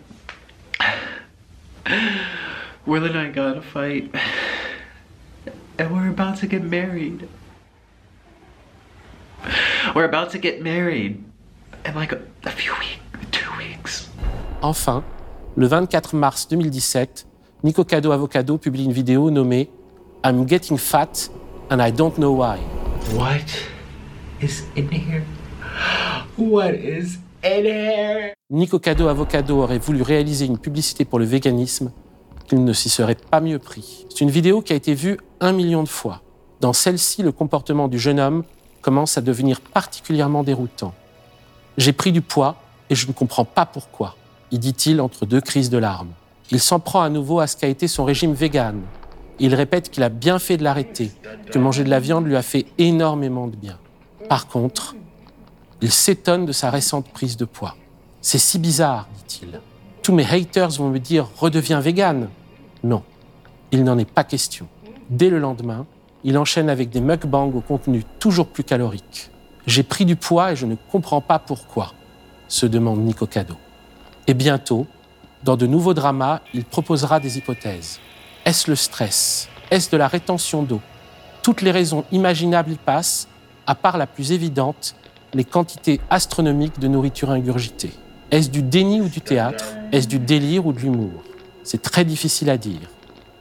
Will 2.87 3.05
and 3.05 3.17
I 3.17 3.31
got 3.31 3.57
a 3.57 3.63
fight. 3.63 4.11
And 5.79 5.91
we're 5.93 6.09
about 6.09 6.41
to 6.41 6.47
get 6.47 6.63
married. 6.63 7.29
We're 9.95 10.05
about 10.05 10.31
to 10.33 10.39
get 10.39 10.63
married. 10.63 11.23
In 11.85 11.95
like 11.95 12.13
a, 12.13 12.19
a 12.45 12.51
few 12.51 12.73
weeks, 12.73 12.99
two 13.31 13.51
weeks. 13.57 14.09
Enfin, 14.63 15.05
le 15.59 15.67
24 15.67 16.15
mars 16.15 16.47
2017, 16.49 17.27
Nico 17.65 17.83
Cado 17.83 18.13
Avocado 18.13 18.59
publie 18.59 18.85
une 18.85 18.93
vidéo 18.93 19.29
nommée 19.29 19.69
I'm 20.25 20.49
Getting 20.49 20.79
Fat 20.79 21.33
and 21.69 21.85
I 21.85 21.91
Don't 21.91 22.15
Know 22.15 22.37
Why. 22.37 22.61
What 23.17 23.41
is 24.41 24.63
in 24.77 24.87
here? 24.89 25.25
What 26.39 26.75
is 26.75 27.19
in 27.43 27.65
here? 27.65 28.35
Nico 28.49 28.79
Cado 28.79 29.09
Avocado 29.09 29.59
aurait 29.61 29.81
voulu 29.81 30.03
réaliser 30.03 30.47
une 30.47 30.59
publicité 30.59 31.05
pour 31.05 31.19
le 31.19 31.25
véganisme 31.25 31.91
qu'il 32.47 32.63
ne 32.63 32.73
s'y 32.73 32.89
serait 32.89 33.17
pas 33.17 33.41
mieux 33.41 33.59
pris. 33.59 34.07
C'est 34.11 34.21
une 34.21 34.31
vidéo 34.31 34.63
qui 34.63 34.75
a 34.75 34.77
été 34.77 34.95
vue 34.95 35.19
un 35.41 35.51
million 35.51 35.83
de 35.83 35.89
fois. 35.89 36.23
Dans 36.61 36.73
celle-ci, 36.73 37.25
le 37.25 37.33
comportement 37.33 37.89
du 37.89 37.99
jeune 37.99 38.21
homme 38.21 38.45
commence 38.81 39.19
à 39.19 39.23
devenir 39.23 39.61
particulièrement 39.61 40.45
déroutant. 40.45 40.95
J'ai 41.79 41.93
pris 41.93 42.13
du 42.13 42.21
poids 42.21 42.55
et 42.91 42.95
je 42.95 43.09
ne 43.09 43.13
comprends 43.13 43.45
pas 43.45 43.67
pourquoi, 43.67 44.15
y 44.51 44.59
dit-il 44.59 45.01
entre 45.01 45.27
deux 45.27 45.41
crises 45.41 45.71
de 45.71 45.79
larmes. 45.79 46.13
Il 46.51 46.61
s'en 46.61 46.81
prend 46.81 47.03
à 47.03 47.09
nouveau 47.09 47.41
à 47.41 47.47
ce 47.47 47.57
qu'a 47.57 47.69
été 47.69 47.89
son 47.89 48.05
régime 48.05 48.33
vegan. 48.33 48.81
Il 49.39 49.55
répète 49.55 49.91
qu'il 49.91 50.03
a 50.03 50.09
bien 50.09 50.39
fait 50.39 50.57
de 50.57 50.65
l'arrêter, 50.65 51.13
que 51.51 51.59
manger 51.59 51.85
de 51.85 51.91
la 51.91 52.01
viande 52.01 52.27
lui 52.27 52.37
a 52.37 52.43
fait 52.43 52.67
énormément 52.79 53.47
de 53.47 53.57
bien. 53.57 53.79
Par 54.29 54.49
contre, 54.49 54.97
il 55.81 55.93
s'étonne 55.93 56.47
de 56.47 56.53
sa 56.53 56.71
récente 56.71 57.09
prise 57.09 57.37
de 57.37 57.45
poids. 57.45 57.77
C'est 58.21 58.39
si 58.39 58.59
bizarre, 58.59 59.09
dit-il. 59.17 59.61
Tous 60.03 60.13
mes 60.13 60.25
haters 60.25 60.71
vont 60.71 60.89
me 60.89 60.99
dire 60.99 61.29
redeviens 61.37 61.81
vegan. 61.81 62.29
Non, 62.83 63.03
il 63.71 63.85
n'en 63.85 63.99
est 63.99 64.11
pas 64.11 64.25
question. 64.25 64.67
Dès 65.11 65.31
le 65.31 65.39
lendemain, 65.39 65.87
il 66.25 66.37
enchaîne 66.37 66.69
avec 66.69 66.91
des 66.91 67.01
mukbangs 67.01 67.53
au 67.55 67.61
contenu 67.61 68.03
toujours 68.19 68.49
plus 68.49 68.65
calorique. 68.65 69.31
J'ai 69.67 69.83
pris 69.83 70.05
du 70.05 70.17
poids 70.17 70.53
et 70.53 70.57
je 70.57 70.67
ne 70.67 70.77
comprends 70.91 71.21
pas 71.21 71.39
pourquoi, 71.39 71.93
se 72.49 72.67
demande 72.67 73.01
Nico 73.01 73.27
Cado. 73.27 73.55
Et 74.29 74.35
bientôt, 74.35 74.87
dans 75.43 75.57
de 75.57 75.67
nouveaux 75.67 75.95
dramas, 75.95 76.41
il 76.53 76.67
proposera 76.67 77.19
des 77.19 77.39
hypothèses. 77.39 77.99
Est-ce 78.45 78.69
le 78.69 78.77
stress? 78.77 79.49
Est-ce 79.71 79.91
de 79.91 79.97
la 79.97 80.07
rétention 80.07 80.63
d'eau? 80.63 80.83
Toutes 81.43 81.63
les 81.63 81.71
raisons 81.71 82.05
imaginables 82.13 82.73
y 82.73 82.77
passent, 82.77 83.27
à 83.67 83.75
part 83.75 83.97
la 83.97 84.07
plus 84.07 84.33
évidente, 84.33 84.95
les 85.33 85.45
quantités 85.45 85.99
astronomiques 86.11 86.79
de 86.79 86.89
nourriture 86.89 87.31
ingurgitée. 87.31 87.93
Est-ce 88.31 88.51
du 88.51 88.63
déni 88.63 89.01
ou 89.01 89.09
du 89.09 89.23
théâtre? 89.23 89.65
Est-ce 89.93 90.09
du 90.09 90.19
délire 90.19 90.67
ou 90.67 90.75
de 90.75 90.81
l'humour? 90.81 91.23
C'est 91.65 91.81
très 91.81 92.05
difficile 92.05 92.51
à 92.51 92.59
dire. 92.59 92.91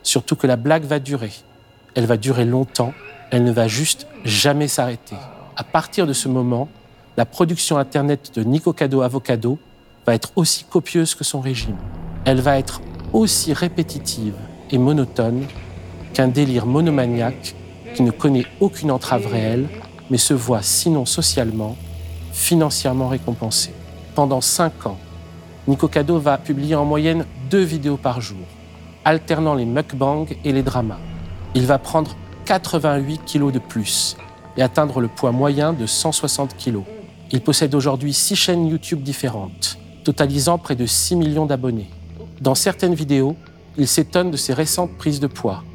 Surtout 0.03 0.38
que 0.38 0.48
la 0.48 0.56
blague 0.56 0.86
va 0.86 1.00
durer. 1.00 1.34
Elle 1.96 2.06
va 2.06 2.15
durer 2.15 2.46
longtemps, 2.46 2.94
elle 3.32 3.44
ne 3.44 3.51
va 3.51 3.67
juste 3.67 4.08
jamais 4.24 4.70
s'arrêter. 4.70 5.17
À 5.58 5.65
partir 5.65 6.08
de 6.08 6.13
ce 6.13 6.29
moment, 6.29 6.70
la 7.17 7.25
production 7.25 7.77
Internet 7.77 8.32
de 8.36 8.44
Nico 8.44 8.72
Cado 8.72 9.01
Avocado 9.01 9.60
va 10.07 10.15
être 10.15 10.31
aussi 10.37 10.63
copieuse 10.63 11.15
que 11.15 11.25
son 11.25 11.41
régime. 11.41 11.75
Elle 12.23 12.39
va 12.39 12.57
être 12.57 12.81
aussi 13.11 13.51
répétitive 13.51 14.35
et 14.71 14.77
monotone 14.77 15.45
qu'un 16.13 16.29
délire 16.29 16.65
monomaniaque 16.65 17.55
qui 17.93 18.03
ne 18.03 18.11
connaît 18.11 18.45
aucune 18.61 18.89
entrave 18.89 19.27
réelle, 19.27 19.67
mais 20.09 20.17
se 20.17 20.33
voit 20.33 20.61
sinon 20.61 21.05
socialement, 21.05 21.75
financièrement 22.31 23.09
récompensé. 23.09 23.73
Pendant 24.15 24.39
cinq 24.39 24.85
ans, 24.85 24.97
Nico 25.67 25.89
Cado 25.89 26.17
va 26.19 26.37
publier 26.37 26.75
en 26.75 26.85
moyenne 26.85 27.25
deux 27.49 27.63
vidéos 27.63 27.97
par 27.97 28.21
jour, 28.21 28.45
alternant 29.03 29.55
les 29.55 29.65
mukbangs 29.65 30.27
et 30.45 30.53
les 30.53 30.63
dramas. 30.63 30.99
Il 31.53 31.65
va 31.65 31.79
prendre 31.79 32.15
88 32.45 33.21
kilos 33.25 33.51
de 33.51 33.59
plus 33.59 34.15
et 34.55 34.63
atteindre 34.63 35.01
le 35.01 35.09
poids 35.09 35.33
moyen 35.33 35.73
de 35.73 35.85
160 35.85 36.55
kilos. 36.55 36.85
Il 37.31 37.41
possède 37.41 37.75
aujourd'hui 37.75 38.13
six 38.13 38.37
chaînes 38.37 38.67
YouTube 38.67 39.01
différentes, 39.01 39.77
totalisant 40.07 40.57
près 40.57 40.77
de 40.77 40.85
6 40.85 41.17
millions 41.17 41.45
d'abonnés. 41.45 41.89
Dans 42.39 42.55
certaines 42.55 42.93
vidéos, 42.93 43.35
il 43.77 43.89
s'étonne 43.89 44.31
de 44.31 44.37
ses 44.37 44.53
récentes 44.53 44.97
prises 44.97 45.19
de 45.19 45.27
poids. 45.27 45.65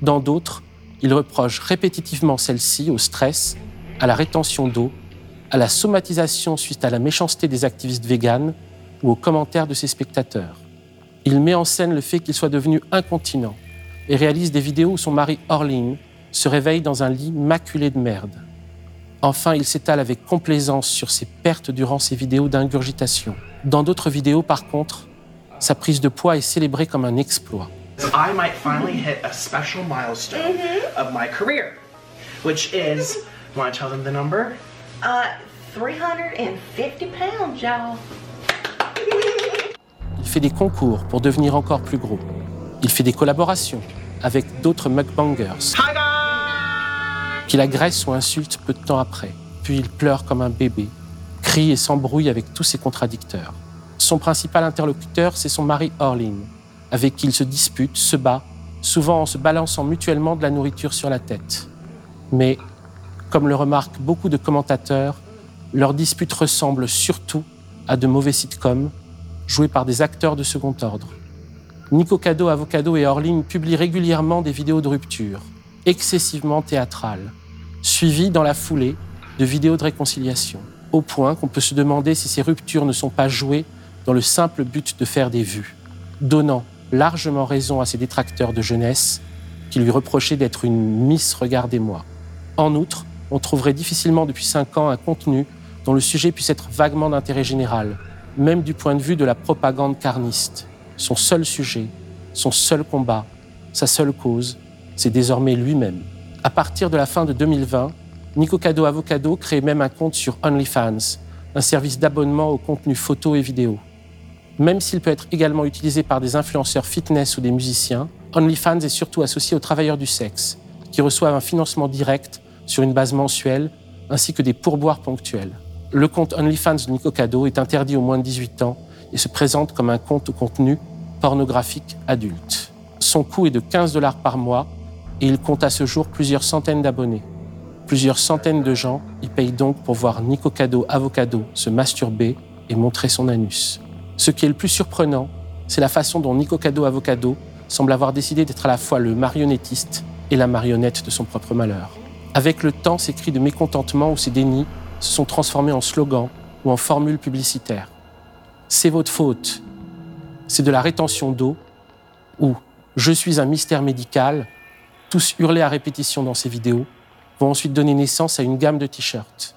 Dans 0.00 0.20
d'autres, 0.20 0.62
il 1.02 1.12
reproche 1.12 1.58
répétitivement 1.58 2.38
celles-ci 2.38 2.88
au 2.88 2.98
stress, 2.98 3.56
à 3.98 4.06
la 4.06 4.14
rétention 4.14 4.68
d'eau, 4.68 4.92
à 5.50 5.56
la 5.56 5.68
somatisation 5.68 6.56
suite 6.56 6.84
à 6.84 6.90
la 6.90 7.00
méchanceté 7.00 7.48
des 7.48 7.64
activistes 7.64 8.06
véganes 8.06 8.54
ou 9.02 9.10
aux 9.10 9.16
commentaires 9.16 9.66
de 9.66 9.74
ses 9.74 9.88
spectateurs. 9.88 10.60
Il 11.24 11.40
met 11.40 11.54
en 11.54 11.64
scène 11.64 11.92
le 11.92 12.00
fait 12.00 12.20
qu'il 12.20 12.34
soit 12.34 12.48
devenu 12.48 12.80
incontinent 12.92 13.56
et 14.08 14.14
réalise 14.14 14.52
des 14.52 14.60
vidéos 14.60 14.90
où 14.90 14.98
son 14.98 15.10
mari 15.10 15.40
Orline 15.48 15.96
se 16.30 16.48
réveille 16.48 16.80
dans 16.80 17.02
un 17.02 17.10
lit 17.10 17.32
maculé 17.32 17.90
de 17.90 17.98
merde. 17.98 18.36
Enfin, 19.22 19.54
il 19.54 19.64
s'étale 19.64 20.00
avec 20.00 20.24
complaisance 20.24 20.88
sur 20.88 21.10
ses 21.10 21.26
pertes 21.26 21.70
durant 21.70 21.98
ses 21.98 22.16
vidéos 22.16 22.48
d'ingurgitation. 22.48 23.34
Dans 23.64 23.82
d'autres 23.82 24.08
vidéos, 24.08 24.42
par 24.42 24.66
contre, 24.66 25.06
sa 25.58 25.74
prise 25.74 26.00
de 26.00 26.08
poids 26.08 26.38
est 26.38 26.40
célébrée 26.40 26.86
comme 26.86 27.04
un 27.04 27.16
exploit. 27.16 27.68
I 28.14 28.32
might 28.34 28.54
finally 28.54 28.94
hit 28.94 29.18
a 29.22 29.32
special 29.32 29.84
milestone 29.84 30.56
of 30.96 31.12
my 31.12 31.28
career, 31.28 31.74
which 32.44 32.72
is, 32.72 33.18
want 33.54 33.70
to 33.70 33.78
tell 33.78 33.90
them 33.90 34.02
the 34.02 34.10
number? 34.10 34.56
Uh, 35.02 35.24
350 35.74 37.12
pounds, 37.12 37.60
y'all. 37.60 37.98
Il 40.18 40.26
fait 40.26 40.40
des 40.40 40.50
concours 40.50 41.04
pour 41.04 41.20
devenir 41.20 41.54
encore 41.54 41.82
plus 41.82 41.98
gros. 41.98 42.18
Il 42.82 42.90
fait 42.90 43.02
des 43.02 43.12
collaborations 43.12 43.82
avec 44.22 44.62
d'autres 44.62 44.88
mukbangers 44.88 45.74
Hi 45.76 45.92
guys! 45.92 45.99
Qu'il 47.50 47.60
agresse 47.60 48.06
ou 48.06 48.12
insulte 48.12 48.60
peu 48.64 48.72
de 48.72 48.78
temps 48.78 49.00
après. 49.00 49.34
Puis 49.64 49.76
il 49.76 49.88
pleure 49.88 50.24
comme 50.24 50.40
un 50.40 50.50
bébé, 50.50 50.88
crie 51.42 51.72
et 51.72 51.76
s'embrouille 51.76 52.28
avec 52.28 52.54
tous 52.54 52.62
ses 52.62 52.78
contradicteurs. 52.78 53.52
Son 53.98 54.18
principal 54.18 54.62
interlocuteur, 54.62 55.36
c'est 55.36 55.48
son 55.48 55.64
mari 55.64 55.90
Orlin, 55.98 56.36
avec 56.92 57.16
qui 57.16 57.26
il 57.26 57.32
se 57.32 57.42
dispute, 57.42 57.96
se 57.96 58.14
bat 58.14 58.44
souvent 58.82 59.22
en 59.22 59.26
se 59.26 59.36
balançant 59.36 59.82
mutuellement 59.82 60.36
de 60.36 60.42
la 60.42 60.50
nourriture 60.50 60.94
sur 60.94 61.10
la 61.10 61.18
tête. 61.18 61.68
Mais, 62.30 62.56
comme 63.30 63.48
le 63.48 63.56
remarquent 63.56 63.98
beaucoup 63.98 64.28
de 64.28 64.36
commentateurs, 64.36 65.16
leur 65.74 65.92
dispute 65.92 66.32
ressemble 66.32 66.86
surtout 66.86 67.42
à 67.88 67.96
de 67.96 68.06
mauvais 68.06 68.30
sitcoms 68.30 68.90
joués 69.48 69.66
par 69.66 69.84
des 69.84 70.02
acteurs 70.02 70.36
de 70.36 70.44
second 70.44 70.76
ordre. 70.82 71.08
Nico 71.90 72.16
Cado, 72.16 72.46
Avocado 72.46 72.96
et 72.96 73.06
Orline 73.06 73.42
publient 73.42 73.74
régulièrement 73.74 74.40
des 74.40 74.52
vidéos 74.52 74.80
de 74.80 74.86
rupture, 74.86 75.40
excessivement 75.84 76.62
théâtrales, 76.62 77.32
suivies 77.82 78.30
dans 78.30 78.42
la 78.42 78.54
foulée 78.54 78.96
de 79.38 79.44
vidéos 79.44 79.76
de 79.76 79.84
réconciliation, 79.84 80.60
au 80.92 81.00
point 81.00 81.34
qu'on 81.34 81.48
peut 81.48 81.60
se 81.60 81.74
demander 81.74 82.14
si 82.14 82.28
ces 82.28 82.42
ruptures 82.42 82.84
ne 82.84 82.92
sont 82.92 83.10
pas 83.10 83.28
jouées 83.28 83.64
dans 84.06 84.12
le 84.12 84.20
simple 84.20 84.64
but 84.64 84.98
de 84.98 85.04
faire 85.04 85.30
des 85.30 85.42
vues, 85.42 85.76
donnant 86.20 86.64
largement 86.92 87.44
raison 87.44 87.80
à 87.80 87.86
ses 87.86 87.98
détracteurs 87.98 88.52
de 88.52 88.62
jeunesse 88.62 89.20
qui 89.70 89.78
lui 89.78 89.90
reprochaient 89.90 90.36
d'être 90.36 90.64
une 90.64 91.06
Miss 91.06 91.34
Regardez-moi. 91.34 92.04
En 92.56 92.74
outre, 92.74 93.06
on 93.30 93.38
trouverait 93.38 93.72
difficilement 93.72 94.26
depuis 94.26 94.44
cinq 94.44 94.76
ans 94.76 94.88
un 94.88 94.96
contenu 94.96 95.46
dont 95.84 95.94
le 95.94 96.00
sujet 96.00 96.32
puisse 96.32 96.50
être 96.50 96.68
vaguement 96.70 97.08
d'intérêt 97.08 97.44
général, 97.44 97.96
même 98.36 98.62
du 98.62 98.74
point 98.74 98.94
de 98.94 99.02
vue 99.02 99.16
de 99.16 99.24
la 99.24 99.34
propagande 99.34 99.98
carniste. 99.98 100.66
Son 100.96 101.14
seul 101.14 101.44
sujet, 101.44 101.86
son 102.34 102.50
seul 102.50 102.84
combat, 102.84 103.24
sa 103.72 103.86
seule 103.86 104.12
cause, 104.12 104.58
c'est 104.96 105.10
désormais 105.10 105.54
lui-même. 105.54 106.02
À 106.42 106.48
partir 106.48 106.88
de 106.88 106.96
la 106.96 107.04
fin 107.04 107.26
de 107.26 107.34
2020, 107.34 107.90
Nico 108.36 108.56
Cado 108.56 108.86
Avocado 108.86 109.36
crée 109.36 109.60
même 109.60 109.82
un 109.82 109.90
compte 109.90 110.14
sur 110.14 110.38
OnlyFans, 110.42 111.18
un 111.54 111.60
service 111.60 111.98
d'abonnement 111.98 112.48
au 112.48 112.56
contenu 112.56 112.94
photo 112.94 113.34
et 113.34 113.42
vidéo. 113.42 113.78
Même 114.58 114.80
s'il 114.80 115.02
peut 115.02 115.10
être 115.10 115.26
également 115.32 115.66
utilisé 115.66 116.02
par 116.02 116.18
des 116.18 116.36
influenceurs 116.36 116.86
fitness 116.86 117.36
ou 117.36 117.42
des 117.42 117.50
musiciens, 117.50 118.08
OnlyFans 118.34 118.80
est 118.80 118.88
surtout 118.88 119.20
associé 119.20 119.54
aux 119.54 119.60
travailleurs 119.60 119.98
du 119.98 120.06
sexe, 120.06 120.56
qui 120.90 121.02
reçoivent 121.02 121.34
un 121.34 121.40
financement 121.40 121.88
direct 121.88 122.40
sur 122.64 122.82
une 122.82 122.94
base 122.94 123.12
mensuelle, 123.12 123.70
ainsi 124.08 124.32
que 124.32 124.40
des 124.40 124.54
pourboires 124.54 125.00
ponctuels. 125.00 125.52
Le 125.92 126.08
compte 126.08 126.32
OnlyFans 126.32 126.86
de 126.86 126.90
Nico 126.90 127.10
Cado 127.10 127.44
est 127.44 127.58
interdit 127.58 127.96
aux 127.96 128.00
moins 128.00 128.16
de 128.16 128.22
18 128.22 128.62
ans 128.62 128.78
et 129.12 129.18
se 129.18 129.28
présente 129.28 129.74
comme 129.74 129.90
un 129.90 129.98
compte 129.98 130.30
au 130.30 130.32
contenu 130.32 130.78
pornographique 131.20 131.98
adulte. 132.06 132.72
Son 132.98 133.24
coût 133.24 133.44
est 133.44 133.50
de 133.50 133.60
15 133.60 133.92
dollars 133.92 134.16
par 134.16 134.38
mois 134.38 134.66
et 135.20 135.26
il 135.26 135.38
compte 135.38 135.64
à 135.64 135.70
ce 135.70 135.86
jour 135.86 136.06
plusieurs 136.08 136.42
centaines 136.42 136.82
d'abonnés. 136.82 137.22
Plusieurs 137.86 138.18
centaines 138.18 138.62
de 138.62 138.74
gens 138.74 139.02
y 139.22 139.28
payent 139.28 139.52
donc 139.52 139.82
pour 139.82 139.94
voir 139.94 140.22
Nico 140.22 140.50
Cado 140.50 140.86
Avocado 140.88 141.44
se 141.54 141.70
masturber 141.70 142.36
et 142.68 142.74
montrer 142.74 143.08
son 143.08 143.28
anus. 143.28 143.80
Ce 144.16 144.30
qui 144.30 144.44
est 144.44 144.48
le 144.48 144.54
plus 144.54 144.68
surprenant, 144.68 145.28
c'est 145.66 145.80
la 145.80 145.88
façon 145.88 146.20
dont 146.20 146.34
Nico 146.34 146.56
Cado 146.58 146.84
Avocado 146.84 147.36
semble 147.68 147.92
avoir 147.92 148.12
décidé 148.12 148.44
d'être 148.44 148.66
à 148.66 148.68
la 148.68 148.76
fois 148.76 148.98
le 148.98 149.14
marionnettiste 149.14 150.04
et 150.30 150.36
la 150.36 150.46
marionnette 150.46 151.04
de 151.04 151.10
son 151.10 151.24
propre 151.24 151.54
malheur. 151.54 151.90
Avec 152.34 152.62
le 152.62 152.70
temps, 152.70 152.98
ses 152.98 153.12
cris 153.12 153.32
de 153.32 153.40
mécontentement 153.40 154.12
ou 154.12 154.16
ses 154.16 154.30
dénis 154.30 154.66
se 155.00 155.12
sont 155.12 155.24
transformés 155.24 155.72
en 155.72 155.80
slogans 155.80 156.28
ou 156.64 156.70
en 156.70 156.76
formules 156.76 157.18
publicitaires. 157.18 157.88
C'est 158.68 158.90
votre 158.90 159.10
faute. 159.10 159.62
C'est 160.46 160.62
de 160.62 160.70
la 160.70 160.80
rétention 160.80 161.32
d'eau 161.32 161.56
ou 162.38 162.54
je 162.96 163.12
suis 163.12 163.40
un 163.40 163.44
mystère 163.44 163.82
médical, 163.82 164.46
tous 165.10 165.34
hurlés 165.38 165.60
à 165.60 165.68
répétition 165.68 166.22
dans 166.22 166.34
ces 166.34 166.48
vidéos, 166.48 166.86
vont 167.40 167.50
ensuite 167.50 167.72
donner 167.72 167.94
naissance 167.94 168.38
à 168.38 168.42
une 168.42 168.56
gamme 168.56 168.78
de 168.78 168.86
t-shirts. 168.86 169.56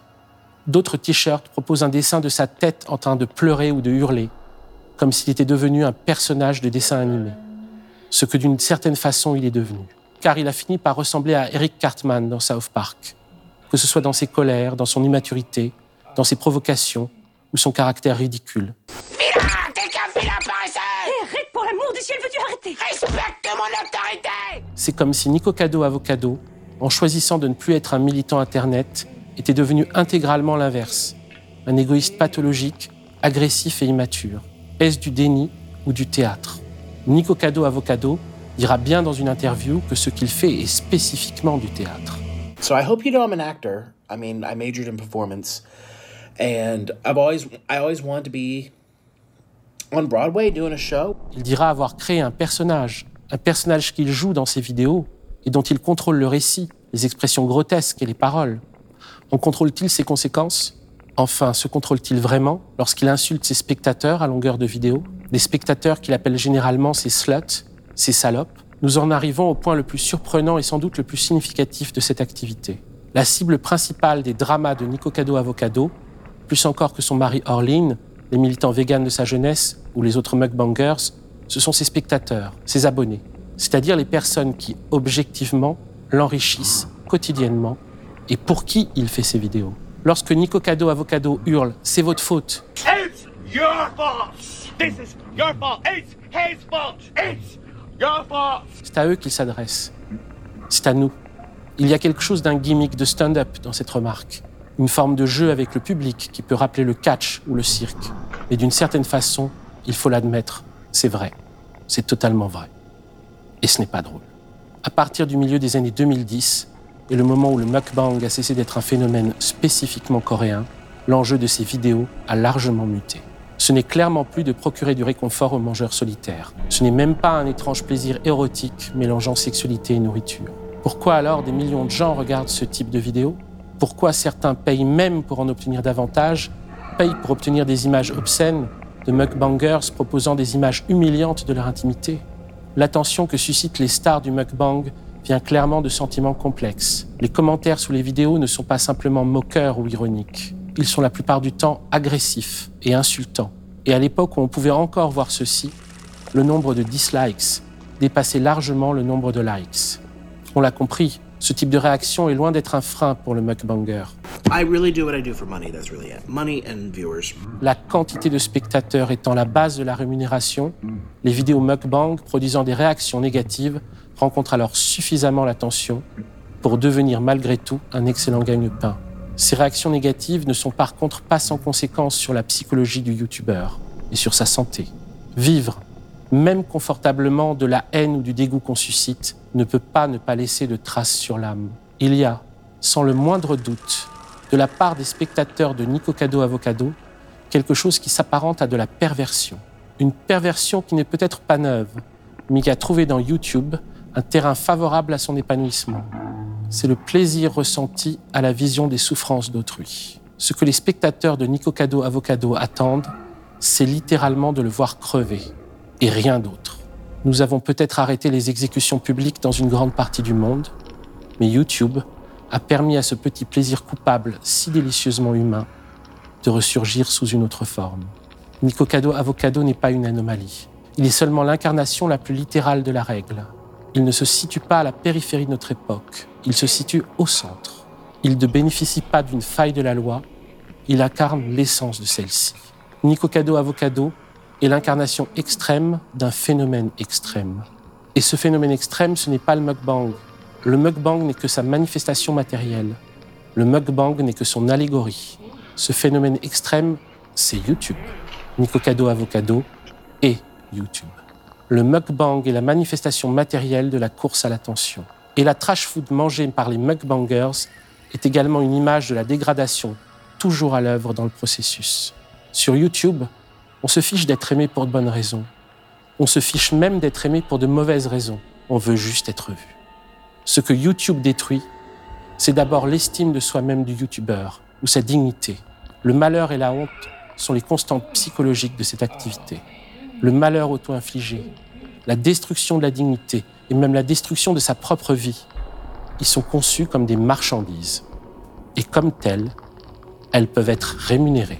D'autres 0.68 0.98
t-shirts 0.98 1.50
proposent 1.50 1.84
un 1.84 1.90
dessin 1.90 2.20
de 2.20 2.30
sa 2.30 2.48
tête 2.48 2.86
en 2.88 2.98
train 2.98 3.16
de 3.16 3.26
pleurer 3.26 3.72
ou 3.72 3.82
de 3.82 3.92
hurler, 3.92 4.30
comme 4.98 5.12
s'il 5.12 5.30
était 5.30 5.46
devenu 5.46 5.86
un 5.86 5.92
personnage 5.92 6.62
de 6.62 6.70
dessin 6.70 7.00
animé, 7.00 7.32
ce 8.10 8.26
que 8.26 8.38
d'une 8.38 8.60
certaine 8.60 8.96
façon 8.96 9.36
il 9.36 9.46
est 9.46 9.52
devenu, 9.52 9.86
car 10.22 10.38
il 10.38 10.48
a 10.48 10.54
fini 10.54 10.78
par 10.78 10.96
ressembler 10.96 11.36
à 11.36 11.54
Eric 11.54 11.78
Cartman 11.78 12.30
dans 12.30 12.40
South 12.40 12.70
Park, 12.74 13.16
que 13.70 13.78
ce 13.78 13.88
soit 13.88 14.02
dans 14.02 14.14
ses 14.14 14.28
colères, 14.28 14.76
dans 14.76 14.86
son 14.86 15.04
immaturité, 15.04 15.74
dans 16.16 16.24
ses 16.24 16.36
provocations 16.36 17.10
ou 17.54 17.58
son 17.58 17.72
caractère 17.72 18.18
ridicule. 18.18 18.74
pour 21.52 21.64
l'amour 21.66 21.94
du 21.94 22.02
ciel, 22.02 22.18
veux-tu 22.24 22.40
arrêter? 22.40 22.78
Respecte 22.90 23.50
mon 23.56 23.64
autorité 23.64 24.23
C'est 24.86 24.92
comme 24.92 25.14
si 25.14 25.30
Nico 25.30 25.54
Cado 25.54 25.84
Avocado, 25.84 26.40
en 26.82 26.90
choisissant 26.90 27.38
de 27.38 27.48
ne 27.48 27.54
plus 27.54 27.74
être 27.74 27.94
un 27.94 28.00
militant 28.00 28.40
Internet, 28.40 29.08
était 29.38 29.54
devenu 29.54 29.88
intégralement 29.94 30.58
l'inverse, 30.58 31.16
un 31.66 31.78
égoïste 31.78 32.18
pathologique, 32.18 32.92
agressif 33.22 33.82
et 33.82 33.86
immature. 33.86 34.42
Est-ce 34.82 35.00
du 35.00 35.10
déni 35.10 35.50
ou 35.86 35.94
du 35.94 36.06
théâtre? 36.06 36.60
Nico 37.08 37.34
Cado 37.34 37.64
Avocado 37.64 38.20
dira 38.58 38.78
bien 38.78 39.02
dans 39.02 39.14
une 39.14 39.30
interview 39.30 39.82
que 39.90 39.96
ce 39.96 40.10
qu'il 40.10 40.28
fait 40.28 40.52
est 40.52 40.68
spécifiquement 40.68 41.58
du 41.58 41.68
théâtre. 41.68 42.20
So 42.60 42.76
I 42.76 42.84
hope 42.86 43.06
you 43.06 43.12
know 43.14 43.26
I'm 43.26 43.32
an 43.32 43.40
actor. 43.40 43.94
I 44.12 44.18
mean, 44.18 44.44
I 44.44 44.54
majored 44.54 44.90
in 44.90 44.98
performance, 44.98 45.64
and 46.42 46.92
I've 47.06 47.18
always 47.18 47.46
I 47.70 47.78
always 47.78 48.02
wanted 48.04 48.26
to 48.26 48.32
be 48.32 48.72
on 49.94 50.08
Broadway 50.08 50.52
doing 50.52 50.74
a 50.74 50.78
show. 50.78 51.16
Il 51.38 51.42
dira 51.42 51.70
avoir 51.70 51.96
créé 51.96 52.20
un 52.20 52.32
personnage, 52.32 53.06
un 53.34 53.38
personnage 53.38 53.96
qu'il 53.96 54.12
joue 54.12 54.32
dans 54.32 54.46
ses 54.46 54.62
vidéos 54.62 55.08
et 55.44 55.50
dont 55.50 55.64
il 55.64 55.80
contrôle 55.80 56.18
le 56.18 56.28
récit, 56.28 56.70
les 56.94 57.08
expressions 57.08 57.46
grotesques 57.46 58.00
et 58.04 58.06
les 58.06 58.14
paroles. 58.14 58.62
En 59.32 59.40
contrôle-t-il 59.40 59.90
ses 59.90 60.04
conséquences? 60.04 60.80
Enfin, 61.18 61.54
se 61.54 61.68
contrôle-t-il 61.68 62.20
vraiment 62.20 62.62
lorsqu'il 62.78 63.10
insulte 63.10 63.44
ses 63.44 63.56
spectateurs 63.56 64.22
à 64.22 64.28
longueur 64.28 64.60
de 64.60 64.68
vidéo? 64.68 65.04
Des 65.32 65.40
spectateurs 65.40 66.00
qu'il 66.00 66.14
appelle 66.14 66.38
généralement 66.38 66.94
ses 66.94 67.10
sluts, 67.10 67.66
ses 67.96 68.12
salopes? 68.12 68.60
Nous 68.84 69.00
en 69.00 69.10
arrivons 69.10 69.50
au 69.50 69.56
point 69.56 69.74
le 69.74 69.84
plus 69.84 69.98
surprenant 69.98 70.60
et 70.60 70.64
sans 70.64 70.78
doute 70.78 71.00
le 71.00 71.04
plus 71.04 71.18
significatif 71.18 71.92
de 71.92 72.02
cette 72.02 72.22
activité. 72.22 72.84
La 73.16 73.26
cible 73.26 73.58
principale 73.58 74.22
des 74.22 74.36
dramas 74.36 74.76
de 74.76 74.86
Nico 74.86 75.10
Cado 75.10 75.38
Avocado, 75.38 75.90
plus 76.48 76.64
encore 76.68 76.94
que 76.94 77.02
son 77.02 77.16
mari 77.16 77.42
Orline, 77.46 77.98
les 78.32 78.38
militants 78.38 78.72
véganes 78.72 79.04
de 79.04 79.10
sa 79.10 79.26
jeunesse 79.26 79.82
ou 79.96 80.04
les 80.04 80.18
autres 80.18 80.36
mukbangers, 80.36 81.14
ce 81.54 81.60
sont 81.60 81.72
ses 81.72 81.84
spectateurs, 81.84 82.52
ses 82.66 82.88
abonnés, 82.88 83.22
c'est-à-dire 83.58 83.96
les 83.96 84.06
personnes 84.06 84.56
qui, 84.58 84.76
objectivement, 84.90 85.78
l'enrichissent 86.10 86.88
quotidiennement 87.08 87.78
et 88.28 88.38
pour 88.38 88.66
qui 88.66 88.90
il 88.96 89.08
fait 89.08 89.22
ses 89.22 89.38
vidéos. 89.38 89.76
Lorsque 90.04 90.32
Nico 90.32 90.60
Cado 90.60 90.90
Avocado 90.90 91.40
hurle 91.46 91.76
C'est 91.84 92.02
votre 92.02 92.24
faute, 92.24 92.66
It's 92.78 93.28
your 93.54 93.92
fault! 93.96 94.34
This 94.80 94.96
is 94.96 95.16
your 95.38 95.54
fault! 95.60 95.82
It's 95.86 96.16
his 96.32 96.58
fault! 96.72 96.98
It's 97.16 97.60
your 98.02 98.26
fault! 98.28 98.64
c'est 98.82 98.98
à 98.98 99.06
eux 99.06 99.16
qu'il 99.16 99.32
s'adresse. 99.32 99.94
C'est 100.70 100.88
à 100.88 100.96
nous. 100.96 101.12
Il 101.78 101.88
y 101.88 101.94
a 101.94 102.00
quelque 102.00 102.22
chose 102.22 102.42
d'un 102.42 102.56
gimmick 102.56 102.96
de 102.96 103.06
stand-up 103.06 103.60
dans 103.62 103.74
cette 103.74 103.92
remarque. 103.92 104.42
Une 104.80 104.88
forme 104.88 105.16
de 105.16 105.28
jeu 105.28 105.52
avec 105.52 105.76
le 105.76 105.82
public 105.82 106.32
qui 106.34 106.42
peut 106.42 106.56
rappeler 106.56 106.84
le 106.84 106.96
catch 106.96 107.44
ou 107.48 107.54
le 107.54 107.62
cirque. 107.62 108.12
Et 108.50 108.58
d'une 108.58 108.72
certaine 108.72 109.04
façon, 109.04 109.52
il 109.86 109.94
faut 109.94 110.10
l'admettre, 110.10 110.64
c'est 110.92 111.10
vrai. 111.10 111.32
C'est 111.96 112.08
totalement 112.08 112.48
vrai. 112.48 112.72
Et 113.62 113.68
ce 113.68 113.80
n'est 113.80 113.86
pas 113.86 114.02
drôle. 114.02 114.24
À 114.84 114.90
partir 114.90 115.28
du 115.28 115.38
milieu 115.38 115.60
des 115.60 115.78
années 115.78 115.92
2010, 115.92 116.68
et 117.12 117.16
le 117.16 117.24
moment 117.24 117.52
où 117.52 117.58
le 117.60 117.66
mukbang 117.66 118.18
a 118.26 118.30
cessé 118.30 118.56
d'être 118.56 118.80
un 118.80 118.82
phénomène 118.82 119.36
spécifiquement 119.38 120.20
coréen, 120.20 120.66
l'enjeu 121.08 121.38
de 121.38 121.46
ces 121.46 121.64
vidéos 121.64 122.08
a 122.28 122.36
largement 122.36 122.88
muté. 122.88 123.22
Ce 123.60 123.72
n'est 123.74 123.84
clairement 123.84 124.24
plus 124.24 124.44
de 124.44 124.54
procurer 124.54 124.96
du 124.96 125.04
réconfort 125.04 125.54
aux 125.54 125.60
mangeurs 125.60 125.94
solitaires. 125.94 126.56
Ce 126.68 126.84
n'est 126.84 126.90
même 126.90 127.14
pas 127.14 127.30
un 127.30 127.46
étrange 127.46 127.84
plaisir 127.84 128.18
érotique 128.26 128.92
mélangeant 128.96 129.36
sexualité 129.36 129.94
et 129.94 130.00
nourriture. 130.00 130.50
Pourquoi 130.82 131.14
alors 131.14 131.44
des 131.44 131.52
millions 131.52 131.86
de 131.86 131.92
gens 131.92 132.16
regardent 132.16 132.50
ce 132.50 132.66
type 132.66 132.90
de 132.90 132.98
vidéos 132.98 133.36
Pourquoi 133.78 134.14
certains 134.14 134.56
payent 134.56 134.84
même 134.84 135.22
pour 135.22 135.40
en 135.40 135.48
obtenir 135.48 135.84
davantage, 135.84 136.50
payent 136.98 137.14
pour 137.22 137.30
obtenir 137.30 137.68
des 137.68 137.86
images 137.86 138.10
obscènes, 138.10 138.66
de 139.06 139.12
mukbangers 139.12 139.92
proposant 139.94 140.36
des 140.36 140.56
images 140.56 140.84
humiliantes 140.90 141.48
de 141.48 141.54
leur 141.54 141.68
intimité 141.68 142.20
L'attention 142.76 143.28
que 143.28 143.38
suscitent 143.38 143.78
les 143.78 143.88
stars 143.88 144.22
du 144.22 144.32
mukbang 144.32 144.86
vient 145.24 145.40
clairement 145.40 145.82
de 145.82 145.90
sentiments 145.90 146.34
complexes. 146.34 147.08
Les 147.22 147.30
commentaires 147.30 147.78
sous 147.78 147.92
les 147.92 148.02
vidéos 148.02 148.40
ne 148.40 148.48
sont 148.48 148.64
pas 148.64 148.80
simplement 148.80 149.24
moqueurs 149.24 149.78
ou 149.78 149.88
ironiques. 149.88 150.56
Ils 150.78 150.88
sont 150.88 151.02
la 151.02 151.12
plupart 151.12 151.40
du 151.40 151.52
temps 151.52 151.82
agressifs 151.92 152.72
et 152.82 152.96
insultants. 152.96 153.52
Et 153.86 153.94
à 153.94 154.00
l'époque 154.00 154.38
où 154.38 154.42
on 154.42 154.48
pouvait 154.48 154.72
encore 154.72 155.12
voir 155.12 155.30
ceci, 155.30 155.70
le 156.34 156.42
nombre 156.42 156.74
de 156.74 156.82
dislikes 156.82 157.62
dépassait 158.00 158.40
largement 158.40 158.92
le 158.92 159.04
nombre 159.04 159.32
de 159.32 159.40
likes. 159.40 160.00
On 160.56 160.62
l'a 160.62 160.72
compris, 160.72 161.22
ce 161.44 161.52
type 161.52 161.70
de 161.70 161.78
réaction 161.78 162.30
est 162.30 162.36
loin 162.36 162.54
d'être 162.54 162.74
un 162.74 162.80
frein 162.80 163.16
pour 163.16 163.36
le 163.36 163.42
mukbanger. 163.42 164.06
I 164.50 164.64
really 164.64 164.94
do 164.94 165.06
what 165.06 165.18
I 165.18 165.22
do 165.22 165.34
for 165.34 165.46
money. 165.46 165.74
That's 165.74 165.92
really 165.92 166.08
it. 166.08 166.30
Money 166.30 166.64
and 166.66 166.94
viewers. 166.94 167.36
La 167.62 167.76
quantité 167.76 168.30
de 168.30 168.38
spectateurs 168.38 169.12
étant 169.12 169.34
la 169.34 169.44
base 169.44 169.78
de 169.78 169.84
la 169.84 169.94
rémunération, 169.94 170.72
les 171.26 171.34
vidéos 171.34 171.60
mukbang 171.60 172.16
produisant 172.16 172.64
des 172.64 172.74
réactions 172.74 173.20
négatives 173.20 173.82
rencontrent 174.16 174.54
alors 174.54 174.78
suffisamment 174.78 175.44
l'attention 175.44 176.02
pour 176.62 176.78
devenir 176.78 177.20
malgré 177.20 177.58
tout 177.58 177.82
un 177.92 178.06
excellent 178.06 178.40
gagne-pain. 178.40 178.96
Ces 179.36 179.58
réactions 179.58 179.90
négatives 179.90 180.48
ne 180.48 180.54
sont 180.54 180.72
par 180.72 180.96
contre 180.96 181.24
pas 181.24 181.40
sans 181.40 181.58
conséquences 181.58 182.16
sur 182.16 182.34
la 182.34 182.44
psychologie 182.44 183.02
du 183.02 183.12
youtubeur 183.12 183.82
et 184.14 184.16
sur 184.16 184.34
sa 184.34 184.46
santé. 184.46 184.88
Vivre, 185.36 185.82
même 186.32 186.64
confortablement 186.64 187.54
de 187.54 187.66
la 187.66 187.84
haine 187.92 188.16
ou 188.16 188.22
du 188.22 188.34
dégoût 188.34 188.60
qu'on 188.60 188.76
suscite, 188.76 189.36
ne 189.56 189.64
peut 189.64 189.80
pas 189.80 190.08
ne 190.08 190.18
pas 190.18 190.36
laisser 190.36 190.68
de 190.68 190.76
traces 190.76 191.14
sur 191.14 191.38
l'âme. 191.38 191.70
Il 192.00 192.14
y 192.16 192.26
a, 192.26 192.42
sans 192.82 193.04
le 193.04 193.14
moindre 193.14 193.56
doute, 193.56 194.08
de 194.52 194.58
la 194.58 194.68
part 194.68 194.96
des 194.96 195.04
spectateurs 195.04 195.76
de 195.76 195.86
Nico 195.86 196.14
Cado 196.14 196.42
Avocado, 196.42 196.94
quelque 197.50 197.74
chose 197.74 198.00
qui 198.00 198.10
s'apparente 198.10 198.62
à 198.62 198.68
de 198.68 198.76
la 198.76 198.88
perversion. 198.88 199.58
Une 200.00 200.12
perversion 200.12 200.82
qui 200.82 200.96
n'est 200.96 201.04
peut-être 201.04 201.40
pas 201.40 201.58
neuve, 201.58 201.90
mais 202.50 202.62
qui 202.62 202.70
a 202.70 202.76
trouvé 202.76 203.06
dans 203.06 203.20
YouTube 203.20 203.76
un 204.16 204.22
terrain 204.22 204.56
favorable 204.56 205.14
à 205.14 205.18
son 205.18 205.38
épanouissement. 205.38 206.04
C'est 206.70 206.88
le 206.88 206.96
plaisir 206.96 207.54
ressenti 207.54 208.20
à 208.34 208.42
la 208.42 208.54
vision 208.54 208.88
des 208.88 208.98
souffrances 208.98 209.52
d'autrui. 209.52 210.20
Ce 210.38 210.54
que 210.54 210.66
les 210.66 210.72
spectateurs 210.72 211.38
de 211.38 211.46
Nico 211.46 211.72
Cado 211.72 212.04
Avocado 212.04 212.56
attendent, 212.56 213.08
c'est 213.60 213.86
littéralement 213.86 214.52
de 214.52 214.62
le 214.62 214.70
voir 214.70 215.00
crever, 215.00 215.42
et 216.02 216.10
rien 216.10 216.40
d'autre. 216.40 216.80
Nous 217.26 217.42
avons 217.42 217.62
peut-être 217.62 218.00
arrêté 218.00 218.30
les 218.30 218.50
exécutions 218.50 219.00
publiques 219.00 219.42
dans 219.42 219.52
une 219.52 219.70
grande 219.70 219.94
partie 219.94 220.22
du 220.22 220.34
monde, 220.34 220.68
mais 221.40 221.48
YouTube 221.48 222.00
a 222.52 222.60
permis 222.60 222.98
à 222.98 223.02
ce 223.02 223.16
petit 223.16 223.46
plaisir 223.46 223.86
coupable 223.86 224.38
si 224.42 224.72
délicieusement 224.72 225.34
humain 225.34 225.66
de 226.44 226.50
ressurgir 226.50 227.08
sous 227.08 227.26
une 227.28 227.44
autre 227.44 227.64
forme. 227.64 228.04
Nico 228.62 228.86
Cado 228.86 229.14
Avocado 229.14 229.64
n'est 229.64 229.74
pas 229.74 229.92
une 229.92 230.06
anomalie. 230.06 230.68
Il 230.98 231.06
est 231.06 231.12
seulement 231.12 231.44
l'incarnation 231.44 232.08
la 232.08 232.18
plus 232.18 232.36
littérale 232.36 232.84
de 232.84 232.92
la 232.92 233.04
règle. 233.04 233.48
Il 233.96 234.04
ne 234.04 234.12
se 234.12 234.26
situe 234.26 234.60
pas 234.60 234.82
à 234.82 234.84
la 234.84 234.92
périphérie 234.92 235.46
de 235.46 235.52
notre 235.52 235.72
époque, 235.72 236.28
il 236.46 236.54
se 236.54 236.68
situe 236.68 237.04
au 237.18 237.26
centre. 237.26 237.86
Il 238.24 238.38
ne 238.38 238.48
bénéficie 238.48 239.02
pas 239.02 239.24
d'une 239.24 239.42
faille 239.42 239.74
de 239.74 239.82
la 239.82 239.94
loi, 239.94 240.22
il 240.90 241.02
incarne 241.02 241.56
l'essence 241.56 242.02
de 242.02 242.06
celle-ci. 242.06 242.54
Nico 243.04 243.30
Cado 243.30 243.56
Avocado 243.56 244.12
est 244.64 244.70
l'incarnation 244.70 245.28
extrême 245.36 246.00
d'un 246.14 246.32
phénomène 246.32 246.90
extrême. 246.98 247.64
Et 248.16 248.22
ce 248.22 248.38
phénomène 248.38 248.72
extrême, 248.72 249.18
ce 249.18 249.30
n'est 249.30 249.38
pas 249.38 249.56
le 249.56 249.62
mukbang. 249.62 250.12
Le 250.64 250.78
mukbang 250.78 251.20
n'est 251.20 251.34
que 251.34 251.50
sa 251.50 251.64
manifestation 251.64 252.32
matérielle. 252.32 252.96
Le 253.56 253.66
mukbang 253.66 254.16
n'est 254.22 254.34
que 254.34 254.46
son 254.46 254.70
allégorie. 254.70 255.38
Ce 255.76 255.92
phénomène 255.92 256.38
extrême, 256.44 256.96
c'est 257.36 257.58
YouTube. 257.58 257.98
Nico 258.58 258.80
Cado 258.80 259.10
Avocado 259.10 259.64
et 260.22 260.38
YouTube. 260.72 261.10
Le 261.68 261.84
mukbang 261.84 262.44
est 262.46 262.54
la 262.54 262.62
manifestation 262.62 263.30
matérielle 263.30 263.90
de 263.90 263.98
la 263.98 264.08
course 264.08 264.46
à 264.46 264.50
l'attention. 264.50 265.04
Et 265.36 265.44
la 265.44 265.56
trash 265.56 265.88
food 265.88 266.10
mangée 266.10 266.48
par 266.48 266.70
les 266.70 266.78
mukbangers 266.78 267.68
est 268.14 268.26
également 268.26 268.62
une 268.62 268.74
image 268.74 269.10
de 269.10 269.16
la 269.16 269.26
dégradation, 269.26 269.98
toujours 270.40 270.74
à 270.74 270.80
l'œuvre 270.80 271.14
dans 271.14 271.26
le 271.26 271.30
processus. 271.30 272.14
Sur 272.54 272.78
YouTube, 272.78 273.24
on 273.84 273.88
se 273.90 274.00
fiche 274.00 274.26
d'être 274.26 274.52
aimé 274.54 274.70
pour 274.70 274.86
de 274.86 274.92
bonnes 274.92 275.10
raisons. 275.10 275.44
On 276.18 276.26
se 276.26 276.40
fiche 276.40 276.72
même 276.72 277.00
d'être 277.00 277.26
aimé 277.26 277.42
pour 277.42 277.60
de 277.60 277.68
mauvaises 277.68 278.08
raisons. 278.08 278.40
On 278.70 278.78
veut 278.78 278.96
juste 278.96 279.28
être 279.28 279.52
vu. 279.52 279.76
Ce 280.46 280.62
que 280.62 280.74
YouTube 280.74 281.22
détruit, 281.22 281.62
c'est 282.38 282.54
d'abord 282.54 282.88
l'estime 282.88 283.34
de 283.34 283.42
soi-même 283.42 283.84
du 283.84 283.94
YouTuber 283.94 284.48
ou 284.82 284.88
sa 284.88 285.02
dignité. 285.02 285.58
Le 286.02 286.14
malheur 286.14 286.54
et 286.54 286.58
la 286.58 286.72
honte 286.72 286.90
sont 287.36 287.52
les 287.52 287.62
constantes 287.62 288.10
psychologiques 288.14 288.78
de 288.78 288.84
cette 288.84 289.04
activité. 289.04 289.60
Le 290.22 290.32
malheur 290.32 290.70
auto-infligé, 290.70 291.44
la 292.08 292.16
destruction 292.16 292.78
de 292.78 292.84
la 292.84 292.92
dignité 292.92 293.44
et 293.70 293.74
même 293.74 293.94
la 293.94 294.04
destruction 294.04 294.54
de 294.54 294.60
sa 294.60 294.76
propre 294.76 295.14
vie, 295.14 295.46
ils 296.22 296.26
sont 296.26 296.42
conçus 296.42 296.88
comme 296.88 297.06
des 297.06 297.18
marchandises. 297.18 298.04
Et 298.78 298.84
comme 298.84 299.12
telles, 299.12 299.52
elles 300.32 300.48
peuvent 300.48 300.70
être 300.70 300.96
rémunérées. 301.00 301.60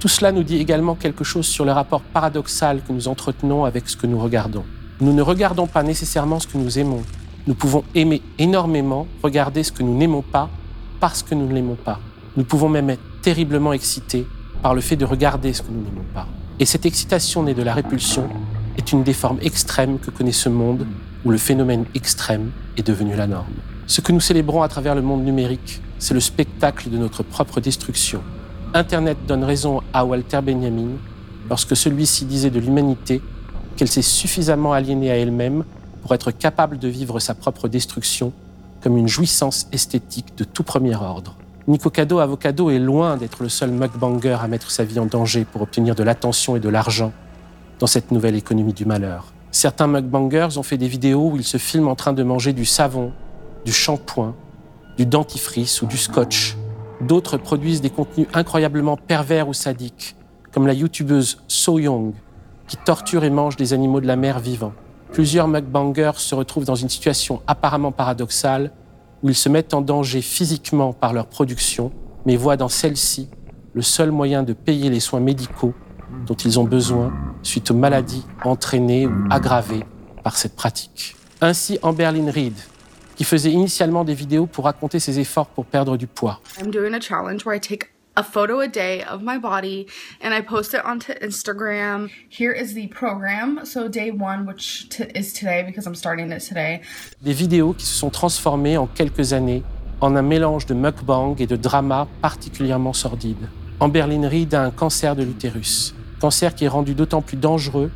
Tout 0.00 0.08
cela 0.08 0.32
nous 0.32 0.42
dit 0.42 0.56
également 0.56 0.94
quelque 0.94 1.24
chose 1.24 1.46
sur 1.46 1.66
le 1.66 1.72
rapport 1.72 2.00
paradoxal 2.00 2.80
que 2.82 2.90
nous 2.90 3.06
entretenons 3.06 3.66
avec 3.66 3.86
ce 3.86 3.98
que 3.98 4.06
nous 4.06 4.18
regardons. 4.18 4.64
Nous 5.02 5.12
ne 5.12 5.20
regardons 5.20 5.66
pas 5.66 5.82
nécessairement 5.82 6.40
ce 6.40 6.46
que 6.46 6.56
nous 6.56 6.78
aimons. 6.78 7.02
Nous 7.46 7.54
pouvons 7.54 7.84
aimer 7.94 8.22
énormément, 8.38 9.06
regarder 9.22 9.62
ce 9.62 9.72
que 9.72 9.82
nous 9.82 9.94
n'aimons 9.94 10.22
pas 10.22 10.48
parce 11.00 11.22
que 11.22 11.34
nous 11.34 11.46
ne 11.46 11.52
l'aimons 11.52 11.76
pas. 11.76 12.00
Nous 12.38 12.44
pouvons 12.44 12.70
même 12.70 12.88
être 12.88 13.02
terriblement 13.20 13.74
excités 13.74 14.26
par 14.62 14.74
le 14.74 14.80
fait 14.80 14.96
de 14.96 15.04
regarder 15.04 15.52
ce 15.52 15.60
que 15.60 15.70
nous 15.70 15.82
n'aimons 15.82 16.06
pas. 16.14 16.26
Et 16.58 16.64
cette 16.64 16.86
excitation 16.86 17.42
née 17.42 17.54
de 17.54 17.62
la 17.62 17.74
répulsion 17.74 18.26
est 18.78 18.92
une 18.92 19.02
des 19.02 19.12
formes 19.12 19.38
extrêmes 19.42 19.98
que 19.98 20.10
connaît 20.10 20.32
ce 20.32 20.48
monde 20.48 20.86
où 21.26 21.30
le 21.30 21.36
phénomène 21.36 21.84
extrême 21.94 22.52
est 22.78 22.86
devenu 22.86 23.16
la 23.16 23.26
norme. 23.26 23.52
Ce 23.86 24.00
que 24.00 24.12
nous 24.12 24.20
célébrons 24.20 24.62
à 24.62 24.68
travers 24.68 24.94
le 24.94 25.02
monde 25.02 25.24
numérique, 25.24 25.82
c'est 25.98 26.14
le 26.14 26.20
spectacle 26.20 26.88
de 26.88 26.96
notre 26.96 27.22
propre 27.22 27.60
destruction. 27.60 28.22
Internet 28.72 29.18
donne 29.26 29.42
raison 29.42 29.80
à 29.92 30.04
Walter 30.04 30.40
Benjamin 30.42 30.90
lorsque 31.48 31.74
celui-ci 31.74 32.24
disait 32.24 32.50
de 32.50 32.60
l'humanité 32.60 33.20
qu'elle 33.76 33.88
s'est 33.88 34.00
suffisamment 34.00 34.72
aliénée 34.72 35.10
à 35.10 35.16
elle-même 35.16 35.64
pour 36.02 36.14
être 36.14 36.30
capable 36.30 36.78
de 36.78 36.86
vivre 36.86 37.18
sa 37.18 37.34
propre 37.34 37.66
destruction 37.66 38.32
comme 38.80 38.96
une 38.96 39.08
jouissance 39.08 39.66
esthétique 39.72 40.36
de 40.36 40.44
tout 40.44 40.62
premier 40.62 40.94
ordre. 40.94 41.34
Nico 41.66 41.90
Cado 41.90 42.20
Avocado 42.20 42.70
est 42.70 42.78
loin 42.78 43.16
d'être 43.16 43.42
le 43.42 43.48
seul 43.48 43.72
mukbanger 43.72 44.38
à 44.40 44.46
mettre 44.46 44.70
sa 44.70 44.84
vie 44.84 45.00
en 45.00 45.06
danger 45.06 45.44
pour 45.44 45.62
obtenir 45.62 45.96
de 45.96 46.04
l'attention 46.04 46.54
et 46.54 46.60
de 46.60 46.68
l'argent 46.68 47.12
dans 47.80 47.88
cette 47.88 48.12
nouvelle 48.12 48.36
économie 48.36 48.72
du 48.72 48.84
malheur. 48.84 49.32
Certains 49.50 49.88
mukbangers 49.88 50.58
ont 50.58 50.62
fait 50.62 50.78
des 50.78 50.88
vidéos 50.88 51.30
où 51.32 51.36
ils 51.36 51.44
se 51.44 51.56
filment 51.58 51.88
en 51.88 51.96
train 51.96 52.12
de 52.12 52.22
manger 52.22 52.52
du 52.52 52.64
savon, 52.64 53.12
du 53.64 53.72
shampoing, 53.72 54.36
du 54.96 55.06
dentifrice 55.06 55.82
ou 55.82 55.86
du 55.86 55.96
scotch. 55.96 56.56
D'autres 57.00 57.38
produisent 57.38 57.80
des 57.80 57.90
contenus 57.90 58.28
incroyablement 58.34 58.96
pervers 58.96 59.48
ou 59.48 59.54
sadiques, 59.54 60.16
comme 60.52 60.66
la 60.66 60.74
youtubeuse 60.74 61.42
So 61.48 61.78
Young, 61.78 62.12
qui 62.66 62.76
torture 62.76 63.24
et 63.24 63.30
mange 63.30 63.56
des 63.56 63.72
animaux 63.72 64.00
de 64.00 64.06
la 64.06 64.16
mer 64.16 64.38
vivants. 64.38 64.74
Plusieurs 65.12 65.48
mukbangers 65.48 66.18
se 66.18 66.34
retrouvent 66.34 66.64
dans 66.64 66.74
une 66.74 66.88
situation 66.88 67.42
apparemment 67.46 67.90
paradoxale 67.90 68.70
où 69.22 69.28
ils 69.28 69.34
se 69.34 69.48
mettent 69.48 69.74
en 69.74 69.80
danger 69.80 70.20
physiquement 70.20 70.92
par 70.92 71.12
leur 71.12 71.26
production, 71.26 71.90
mais 72.26 72.36
voient 72.36 72.56
dans 72.56 72.68
celle-ci 72.68 73.28
le 73.72 73.82
seul 73.82 74.10
moyen 74.10 74.42
de 74.42 74.52
payer 74.52 74.90
les 74.90 75.00
soins 75.00 75.20
médicaux 75.20 75.74
dont 76.26 76.34
ils 76.34 76.58
ont 76.60 76.64
besoin 76.64 77.12
suite 77.42 77.70
aux 77.70 77.74
maladies 77.74 78.24
entraînées 78.44 79.06
ou 79.06 79.12
aggravées 79.30 79.84
par 80.22 80.36
cette 80.36 80.54
pratique. 80.54 81.16
Ainsi, 81.40 81.78
Amberlyn 81.82 82.30
Reed, 82.30 82.54
qui 83.20 83.24
faisait 83.24 83.52
initialement 83.52 84.02
des 84.02 84.14
vidéos 84.14 84.46
pour 84.46 84.64
raconter 84.64 84.98
ses 84.98 85.18
efforts 85.18 85.48
pour 85.48 85.66
perdre 85.66 85.98
du 85.98 86.06
poids. 86.06 86.40
I'm 86.58 86.70
doing 86.70 86.94
a 86.94 87.00
challenge 87.02 87.44
where 87.44 87.54
I 87.54 87.60
take 87.60 87.90
a 88.16 88.22
photo 88.22 88.60
a 88.60 88.66
day 88.66 89.04
of 89.12 89.20
my 89.20 89.38
body 89.38 89.84
and 90.22 90.32
I 90.32 90.40
post 90.40 90.72
it 90.72 90.80
onto 90.86 91.12
Instagram. 91.20 92.08
Here 92.30 92.50
is 92.50 92.72
the 92.72 92.88
program. 92.88 93.60
So 93.64 93.90
day 93.90 94.10
one, 94.10 94.46
which 94.46 94.88
is 95.14 95.34
today 95.34 95.62
because 95.62 95.86
I'm 95.86 95.94
starting 95.94 96.32
it 96.32 96.40
today. 96.40 96.80
Des 97.20 97.34
vidéos 97.34 97.74
qui 97.74 97.84
se 97.84 97.92
sont 97.92 98.08
transformées 98.08 98.78
en 98.78 98.86
quelques 98.86 99.34
années 99.34 99.64
en 100.00 100.16
un 100.16 100.22
mélange 100.22 100.64
de 100.64 100.72
mukbang 100.72 101.36
et 101.40 101.46
de 101.46 101.56
drama 101.56 102.08
particulièrement 102.22 102.94
sordide. 102.94 103.50
Amberlyn 103.80 104.26
Reed 104.26 104.54
a 104.54 104.62
un 104.62 104.70
cancer 104.70 105.14
de 105.14 105.24
l'utérus, 105.24 105.94
cancer 106.22 106.54
qui 106.54 106.64
est 106.64 106.68
rendu 106.68 106.94
d'autant 106.94 107.20
plus 107.20 107.36
dangereux 107.36 107.90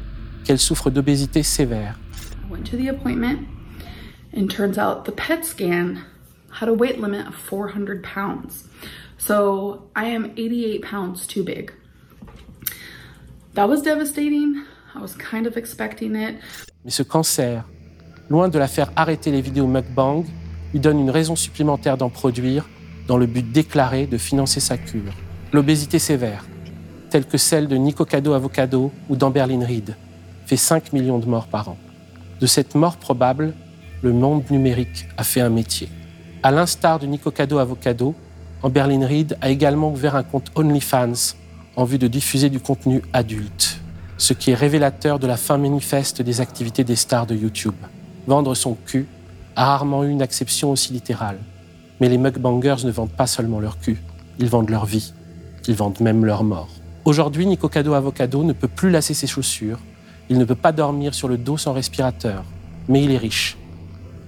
qu'elle 0.45 0.59
souffre 0.59 0.91
d'obésité 0.91 1.43
sévère. 1.43 1.99
I 2.47 2.53
went 2.53 2.65
to 2.65 2.77
the 2.77 2.91
appointment 2.91 3.54
and 4.35 4.49
turns 4.51 4.79
out 4.79 5.05
the 5.05 5.13
PET 5.13 5.45
scan 5.45 6.05
had 6.51 6.69
a 6.69 6.75
weight 6.75 7.01
limit 7.01 7.27
of 7.27 7.35
400 7.35 8.03
pounds. 8.03 8.65
So 9.19 9.83
I 9.97 10.07
am 10.07 10.33
88 10.37 10.83
pounds 10.83 11.27
too 11.27 11.43
big. 11.43 11.73
That 13.55 13.69
was 13.69 13.83
devastating. 13.83 14.65
I 14.95 15.01
was 15.01 15.15
kind 15.15 15.47
of 15.47 15.57
expecting 15.57 16.15
it. 16.17 16.37
Mais 16.85 16.91
ce 16.91 17.03
cancer, 17.03 17.65
loin 18.29 18.49
de 18.49 18.59
la 18.59 18.69
faire 18.69 18.91
arrêter 18.97 19.31
les 19.31 19.41
vidéos 19.41 19.67
mukbang, 19.67 20.25
lui 20.73 20.81
donne 20.81 20.99
une 20.99 21.11
raison 21.11 21.37
supplémentaire 21.37 21.97
d'en 21.97 22.11
produire 22.11 22.69
dans 23.07 23.17
le 23.17 23.27
but 23.27 23.51
déclaré 23.53 24.07
de 24.07 24.19
financer 24.19 24.61
sa 24.61 24.77
cure. 24.77 25.13
L'obésité 25.53 25.99
sévère, 25.99 26.45
telle 27.11 27.27
que 27.27 27.39
celle 27.39 27.69
de 27.69 27.77
Nico 27.77 28.05
Cado 28.05 28.33
Avocado 28.33 28.91
ou 29.09 29.17
d'Amberlyn 29.17 29.65
Reed, 29.65 29.97
fait 30.47 30.57
5 30.57 30.93
millions 30.93 31.19
de 31.19 31.27
morts 31.27 31.47
par 31.47 31.69
an. 31.69 31.79
De 32.41 32.47
cette 32.47 32.75
mort 32.75 32.97
probable, 32.97 33.55
le 34.03 34.13
monde 34.13 34.45
numérique 34.51 35.07
a 35.17 35.25
fait 35.25 35.41
un 35.41 35.51
métier. 35.51 35.89
À 36.43 36.51
l'instar 36.51 36.99
de 36.99 37.07
Nico 37.07 37.31
Cado 37.31 37.59
Avocado, 37.59 38.15
Amberlyn 38.63 39.07
Reed 39.07 39.37
a 39.41 39.51
également 39.51 39.91
ouvert 39.91 40.17
un 40.17 40.23
compte 40.23 40.51
OnlyFans 40.55 41.35
en 41.77 41.85
vue 41.85 41.99
de 41.99 42.09
diffuser 42.09 42.51
du 42.51 42.61
contenu 42.61 43.03
adulte, 43.13 43.81
ce 44.17 44.33
qui 44.33 44.51
est 44.51 44.55
révélateur 44.55 45.19
de 45.19 45.27
la 45.27 45.37
fin 45.37 45.59
manifeste 45.59 46.23
des 46.23 46.41
activités 46.41 46.85
des 46.85 46.97
stars 46.97 47.27
de 47.27 47.35
YouTube. 47.35 47.75
Vendre 48.27 48.55
son 48.55 48.75
cul 48.75 49.07
a 49.57 49.67
rarement 49.67 50.05
eu 50.05 50.11
une 50.11 50.23
acception 50.23 50.71
aussi 50.71 50.93
littérale. 50.93 51.39
Mais 52.01 52.09
les 52.09 52.19
mukbangers 52.19 52.85
ne 52.85 52.91
vendent 52.91 53.11
pas 53.11 53.27
seulement 53.27 53.61
leur 53.61 53.79
cul, 53.79 54.03
ils 54.39 54.49
vendent 54.49 54.71
leur 54.71 54.85
vie, 54.85 55.13
ils 55.69 55.75
vendent 55.75 56.01
même 56.01 56.25
leur 56.25 56.43
mort. 56.43 56.69
Aujourd'hui, 57.05 57.47
Nico 57.47 57.69
Cado 57.69 57.95
Avocado 57.95 58.43
ne 58.43 58.53
peut 58.53 58.69
plus 58.69 58.91
lasser 58.91 59.15
ses 59.15 59.27
chaussures, 59.27 59.79
il 60.29 60.39
ne 60.39 60.45
peut 60.45 60.55
pas 60.55 60.73
dormir 60.73 61.15
sur 61.15 61.29
le 61.29 61.37
dos 61.37 61.59
sans 61.59 61.73
respirateur, 61.73 62.45
mais 62.89 63.03
il 63.03 63.11
est 63.11 63.19
riche. 63.19 63.57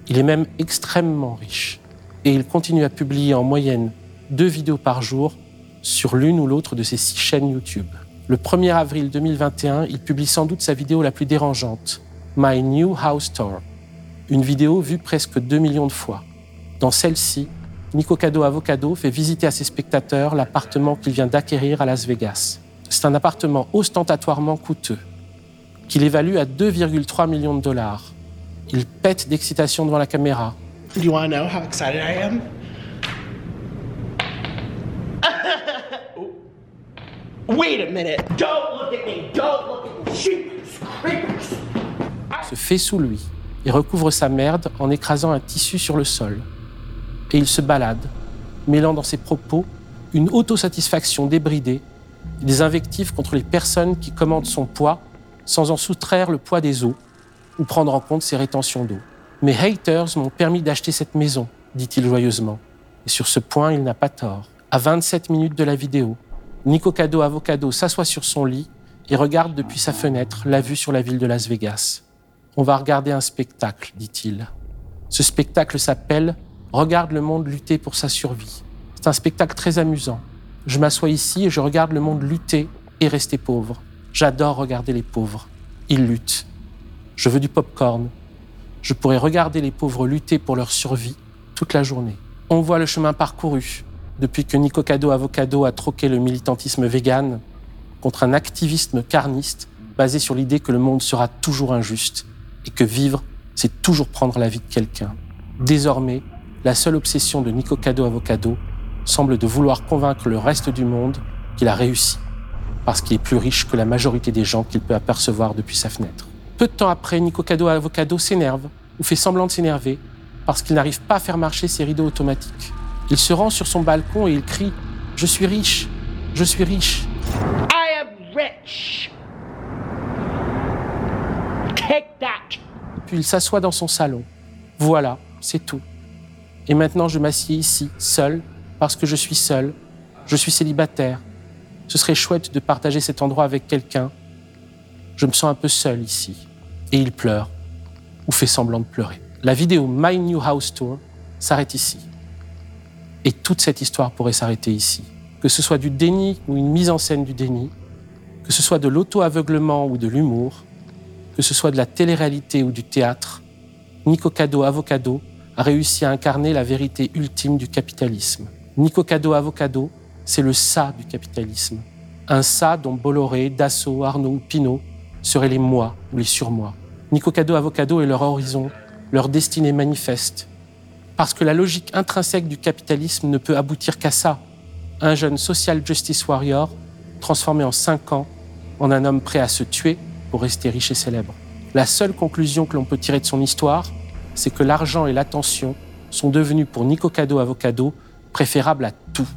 Il 0.09 0.17
est 0.17 0.23
même 0.23 0.45
extrêmement 0.57 1.35
riche. 1.35 1.79
Et 2.23 2.33
il 2.33 2.45
continue 2.45 2.83
à 2.83 2.89
publier 2.89 3.33
en 3.33 3.43
moyenne 3.43 3.91
deux 4.29 4.45
vidéos 4.45 4.77
par 4.77 5.01
jour 5.01 5.35
sur 5.81 6.15
l'une 6.15 6.39
ou 6.39 6.47
l'autre 6.47 6.75
de 6.75 6.83
ses 6.83 6.97
six 6.97 7.17
chaînes 7.17 7.49
YouTube. 7.49 7.87
Le 8.27 8.37
1er 8.37 8.73
avril 8.73 9.09
2021, 9.09 9.85
il 9.85 9.99
publie 9.99 10.25
sans 10.25 10.45
doute 10.45 10.61
sa 10.61 10.73
vidéo 10.73 11.01
la 11.01 11.11
plus 11.11 11.25
dérangeante, 11.25 12.01
My 12.35 12.61
New 12.61 12.95
House 13.01 13.31
Tour, 13.31 13.61
une 14.29 14.41
vidéo 14.41 14.81
vue 14.81 14.97
presque 14.97 15.39
2 15.39 15.57
millions 15.59 15.87
de 15.87 15.91
fois. 15.91 16.23
Dans 16.79 16.91
celle-ci, 16.91 17.47
Nico 17.93 18.17
Cado 18.17 18.43
Avocado 18.43 18.95
fait 18.95 19.09
visiter 19.09 19.47
à 19.47 19.51
ses 19.51 19.63
spectateurs 19.63 20.35
l'appartement 20.35 20.95
qu'il 20.95 21.13
vient 21.13 21.27
d'acquérir 21.27 21.81
à 21.81 21.85
Las 21.85 22.05
Vegas. 22.05 22.59
C'est 22.89 23.05
un 23.05 23.15
appartement 23.15 23.67
ostentatoirement 23.71 24.57
coûteux, 24.57 24.99
qu'il 25.87 26.03
évalue 26.03 26.35
à 26.35 26.45
2,3 26.45 27.29
millions 27.29 27.55
de 27.55 27.61
dollars. 27.61 28.06
Il 28.73 28.85
pète 28.85 29.29
d'excitation 29.29 29.85
devant 29.85 29.97
la 29.97 30.07
caméra. 30.07 30.53
Do 30.93 31.01
you 31.01 31.11
want 31.11 31.29
to 31.29 31.29
know 31.29 31.45
how 31.45 31.63
excited 31.63 32.01
I 32.01 32.21
am? 32.23 32.41
Wait 37.57 37.81
a 37.81 37.89
minute. 37.89 38.19
Don't 38.37 38.73
look 38.73 38.93
at 38.93 39.05
me! 39.05 39.31
Don't 39.33 39.67
look 39.67 39.85
at 39.85 40.05
me! 40.05 40.07
Se 42.49 42.55
fait 42.55 42.77
sous 42.77 42.99
lui 42.99 43.19
et 43.65 43.71
recouvre 43.71 44.11
sa 44.11 44.27
merde 44.27 44.69
en 44.79 44.89
écrasant 44.89 45.31
un 45.31 45.39
tissu 45.39 45.79
sur 45.79 45.95
le 45.95 46.03
sol. 46.03 46.41
Et 47.31 47.37
il 47.37 47.47
se 47.47 47.61
balade, 47.61 48.09
mêlant 48.67 48.93
dans 48.93 49.03
ses 49.03 49.17
propos 49.17 49.65
une 50.13 50.29
autosatisfaction 50.29 51.25
débridée 51.25 51.81
et 52.41 52.45
des 52.45 52.61
invectives 52.61 53.13
contre 53.13 53.35
les 53.35 53.43
personnes 53.43 53.97
qui 53.97 54.11
commandent 54.11 54.45
son 54.45 54.65
poids 54.65 54.99
sans 55.45 55.71
en 55.71 55.77
soustraire 55.77 56.31
le 56.31 56.37
poids 56.37 56.61
des 56.61 56.83
eaux 56.83 56.95
ou 57.59 57.63
prendre 57.63 57.93
en 57.93 57.99
compte 57.99 58.23
ses 58.23 58.37
rétentions 58.37 58.85
d'eau. 58.85 58.99
Mes 59.41 59.57
haters 59.57 60.17
m'ont 60.17 60.29
permis 60.29 60.61
d'acheter 60.61 60.91
cette 60.91 61.15
maison, 61.15 61.47
dit-il 61.75 62.05
joyeusement. 62.05 62.59
Et 63.05 63.09
sur 63.09 63.27
ce 63.27 63.39
point, 63.39 63.73
il 63.73 63.83
n'a 63.83 63.93
pas 63.93 64.09
tort. 64.09 64.49
À 64.71 64.77
27 64.77 65.29
minutes 65.29 65.57
de 65.57 65.63
la 65.63 65.75
vidéo, 65.75 66.17
Nico 66.65 66.91
Cado 66.91 67.21
Avocado 67.21 67.71
s'assoit 67.71 68.05
sur 68.05 68.25
son 68.25 68.45
lit 68.45 68.69
et 69.09 69.15
regarde 69.15 69.55
depuis 69.55 69.79
sa 69.79 69.93
fenêtre 69.93 70.43
la 70.45 70.59
vue 70.59 70.75
sur 70.75 70.91
la 70.91 71.01
ville 71.01 71.19
de 71.19 71.25
Las 71.25 71.47
Vegas. 71.47 72.01
On 72.57 72.63
va 72.63 72.75
regarder 72.75 73.11
un 73.11 73.21
spectacle, 73.21 73.93
dit-il. 73.95 74.47
Ce 75.09 75.23
spectacle 75.23 75.79
s'appelle 75.79 76.35
Regarde 76.73 77.11
le 77.11 77.21
monde 77.21 77.47
lutter 77.47 77.77
pour 77.77 77.95
sa 77.95 78.09
survie. 78.09 78.63
C'est 78.95 79.07
un 79.07 79.13
spectacle 79.13 79.55
très 79.55 79.79
amusant. 79.79 80.19
Je 80.65 80.79
m'assois 80.79 81.09
ici 81.09 81.45
et 81.45 81.49
je 81.49 81.59
regarde 81.59 81.93
le 81.93 82.01
monde 82.01 82.23
lutter 82.23 82.67
et 82.99 83.07
rester 83.07 83.37
pauvre. 83.37 83.81
J'adore 84.11 84.55
regarder 84.55 84.91
les 84.91 85.03
pauvres. 85.03 85.47
Ils 85.87 86.05
luttent. 86.05 86.46
Je 87.17 87.29
veux 87.29 87.39
du 87.39 87.49
pop-corn. 87.49 88.09
Je 88.83 88.93
pourrais 88.93 89.17
regarder 89.17 89.59
les 89.59 89.71
pauvres 89.71 90.05
lutter 90.05 90.37
pour 90.37 90.55
leur 90.55 90.69
survie 90.71 91.15
toute 91.55 91.73
la 91.73 91.81
journée. 91.81 92.15
On 92.51 92.61
voit 92.61 92.77
le 92.77 92.85
chemin 92.85 93.11
parcouru 93.11 93.83
depuis 94.19 94.45
que 94.45 94.55
Nico 94.55 94.83
Cado 94.83 95.09
Avocado 95.09 95.65
a 95.65 95.71
troqué 95.71 96.09
le 96.09 96.19
militantisme 96.19 96.85
vegan 96.85 97.39
contre 98.01 98.23
un 98.23 98.33
activisme 98.33 99.01
carniste 99.01 99.67
basé 99.97 100.19
sur 100.19 100.35
l'idée 100.35 100.59
que 100.59 100.71
le 100.71 100.77
monde 100.77 101.01
sera 101.01 101.27
toujours 101.27 101.73
injuste 101.73 102.27
et 102.67 102.69
que 102.69 102.83
vivre, 102.83 103.23
c'est 103.55 103.81
toujours 103.81 104.07
prendre 104.07 104.37
la 104.37 104.47
vie 104.47 104.59
de 104.59 104.71
quelqu'un. 104.71 105.15
Désormais, 105.59 106.21
la 106.63 106.75
seule 106.75 106.95
obsession 106.95 107.41
de 107.41 107.49
Nico 107.49 107.75
Cado 107.77 108.05
Avocado 108.05 108.57
semble 109.05 109.39
de 109.39 109.47
vouloir 109.47 109.85
convaincre 109.85 110.29
le 110.29 110.37
reste 110.37 110.69
du 110.69 110.85
monde 110.85 111.17
qu'il 111.55 111.67
a 111.67 111.73
réussi, 111.73 112.19
parce 112.85 113.01
qu'il 113.01 113.15
est 113.15 113.23
plus 113.23 113.37
riche 113.37 113.67
que 113.67 113.75
la 113.75 113.85
majorité 113.85 114.31
des 114.31 114.45
gens 114.45 114.63
qu'il 114.63 114.81
peut 114.81 114.93
apercevoir 114.93 115.55
depuis 115.55 115.75
sa 115.75 115.89
fenêtre. 115.89 116.27
Peu 116.57 116.65
de 116.65 116.71
temps 116.71 116.89
après, 116.89 117.19
Nico 117.19 117.43
Cado 117.43 117.67
Avocado 117.67 118.17
s'énerve, 118.17 118.67
ou 118.99 119.03
fait 119.03 119.15
semblant 119.15 119.45
de 119.45 119.51
s'énerver, 119.51 119.99
parce 120.47 120.63
qu'il 120.63 120.75
n'arrive 120.75 120.99
pas 121.01 121.15
à 121.15 121.19
faire 121.19 121.37
marcher 121.37 121.67
ses 121.67 121.83
rideaux 121.83 122.05
automatiques. 122.05 122.73
Il 123.11 123.17
se 123.17 123.31
rend 123.31 123.51
sur 123.51 123.67
son 123.67 123.81
balcon 123.81 124.27
et 124.27 124.33
il 124.33 124.43
crie⁇ 124.43 124.69
Je 125.15 125.25
suis 125.27 125.45
riche 125.45 125.87
Je 126.33 126.43
suis 126.43 126.63
riche!⁇ 126.63 127.03
I 127.71 128.01
am 128.01 128.07
rich! 128.35 129.11
Take 131.75 132.07
that! 132.19 132.57
Puis 133.05 133.17
il 133.17 133.23
s'assoit 133.23 133.59
dans 133.59 133.71
son 133.71 133.87
salon. 133.87 134.23
Voilà, 134.79 135.19
c'est 135.39 135.63
tout. 135.63 135.81
Et 136.67 136.73
maintenant 136.73 137.07
je 137.07 137.19
m'assieds 137.19 137.55
ici, 137.55 137.89
seul, 137.99 138.41
parce 138.79 138.95
que 138.95 139.05
je 139.05 139.15
suis 139.15 139.35
seul. 139.35 139.73
Je 140.25 140.35
suis 140.35 140.51
célibataire. 140.51 141.19
Ce 141.87 141.99
serait 141.99 142.15
chouette 142.15 142.51
de 142.51 142.59
partager 142.59 142.99
cet 142.99 143.21
endroit 143.21 143.43
avec 143.43 143.67
quelqu'un. 143.67 144.11
Je 145.15 145.25
me 145.25 145.31
sens 145.31 145.51
un 145.51 145.55
peu 145.55 145.67
seul 145.67 146.01
ici. 146.01 146.46
Et 146.91 146.99
il 146.99 147.11
pleure, 147.11 147.49
ou 148.27 148.31
fait 148.31 148.47
semblant 148.47 148.79
de 148.79 148.85
pleurer. 148.85 149.21
La 149.43 149.53
vidéo 149.53 149.87
My 149.87 150.17
New 150.17 150.41
House 150.41 150.73
Tour 150.73 150.99
s'arrête 151.39 151.73
ici. 151.73 151.99
Et 153.25 153.31
toute 153.31 153.61
cette 153.61 153.81
histoire 153.81 154.11
pourrait 154.11 154.33
s'arrêter 154.33 154.71
ici. 154.71 155.03
Que 155.41 155.49
ce 155.49 155.61
soit 155.61 155.77
du 155.77 155.89
déni 155.89 156.39
ou 156.47 156.55
une 156.57 156.69
mise 156.69 156.89
en 156.89 156.97
scène 156.97 157.23
du 157.23 157.33
déni, 157.33 157.69
que 158.43 158.53
ce 158.53 158.61
soit 158.61 158.79
de 158.79 158.87
l'auto-aveuglement 158.87 159.85
ou 159.85 159.97
de 159.97 160.07
l'humour, 160.07 160.63
que 161.35 161.41
ce 161.41 161.53
soit 161.53 161.71
de 161.71 161.77
la 161.77 161.85
télé-réalité 161.85 162.63
ou 162.63 162.71
du 162.71 162.83
théâtre, 162.83 163.43
Nico 164.05 164.29
Cado 164.29 164.63
Avocado 164.63 165.21
a 165.57 165.63
réussi 165.63 166.05
à 166.05 166.11
incarner 166.11 166.53
la 166.53 166.63
vérité 166.63 167.11
ultime 167.13 167.57
du 167.57 167.67
capitalisme. 167.67 168.47
Nico 168.77 169.03
Cado 169.03 169.33
Avocado, 169.33 169.91
c'est 170.23 170.41
le 170.41 170.53
ça 170.53 170.93
du 170.97 171.03
capitalisme. 171.03 171.81
Un 172.29 172.41
ça 172.41 172.77
dont 172.77 172.93
Bolloré, 172.93 173.49
Dassault, 173.49 174.03
Arnaud 174.03 174.35
ou 174.35 174.39
Pinault 174.39 174.81
seraient 175.27 175.49
les 175.49 175.59
moi 175.59 175.95
ou 176.13 176.17
les 176.17 176.23
surmoi. 176.23 176.73
Nico 177.11 177.31
Cado 177.31 177.55
Avocado 177.55 177.99
est 177.99 178.05
leur 178.05 178.21
horizon, 178.21 178.71
leur 179.11 179.27
destinée 179.27 179.73
manifeste. 179.73 180.47
Parce 181.17 181.33
que 181.33 181.43
la 181.43 181.53
logique 181.53 181.91
intrinsèque 181.93 182.47
du 182.47 182.57
capitalisme 182.57 183.27
ne 183.27 183.37
peut 183.37 183.57
aboutir 183.57 183.99
qu'à 183.99 184.11
ça. 184.11 184.39
Un 185.01 185.15
jeune 185.15 185.37
social 185.37 185.85
justice 185.85 186.25
warrior 186.27 186.69
transformé 187.19 187.65
en 187.65 187.73
cinq 187.73 188.13
ans 188.13 188.25
en 188.79 188.89
un 188.91 189.03
homme 189.03 189.19
prêt 189.19 189.39
à 189.39 189.47
se 189.49 189.63
tuer 189.63 189.97
pour 190.31 190.41
rester 190.41 190.69
riche 190.69 190.91
et 190.91 190.95
célèbre. 190.95 191.33
La 191.73 191.85
seule 191.85 192.13
conclusion 192.13 192.65
que 192.65 192.75
l'on 192.75 192.85
peut 192.85 192.97
tirer 192.97 193.19
de 193.19 193.25
son 193.25 193.41
histoire, 193.41 193.91
c'est 194.33 194.53
que 194.53 194.63
l'argent 194.63 195.07
et 195.07 195.13
l'attention 195.13 195.75
sont 196.09 196.29
devenus 196.29 196.67
pour 196.71 196.85
Nico 196.85 197.09
Cado 197.09 197.39
Avocado 197.39 197.93
préférables 198.31 198.85
à 198.85 198.91
tout, 199.13 199.27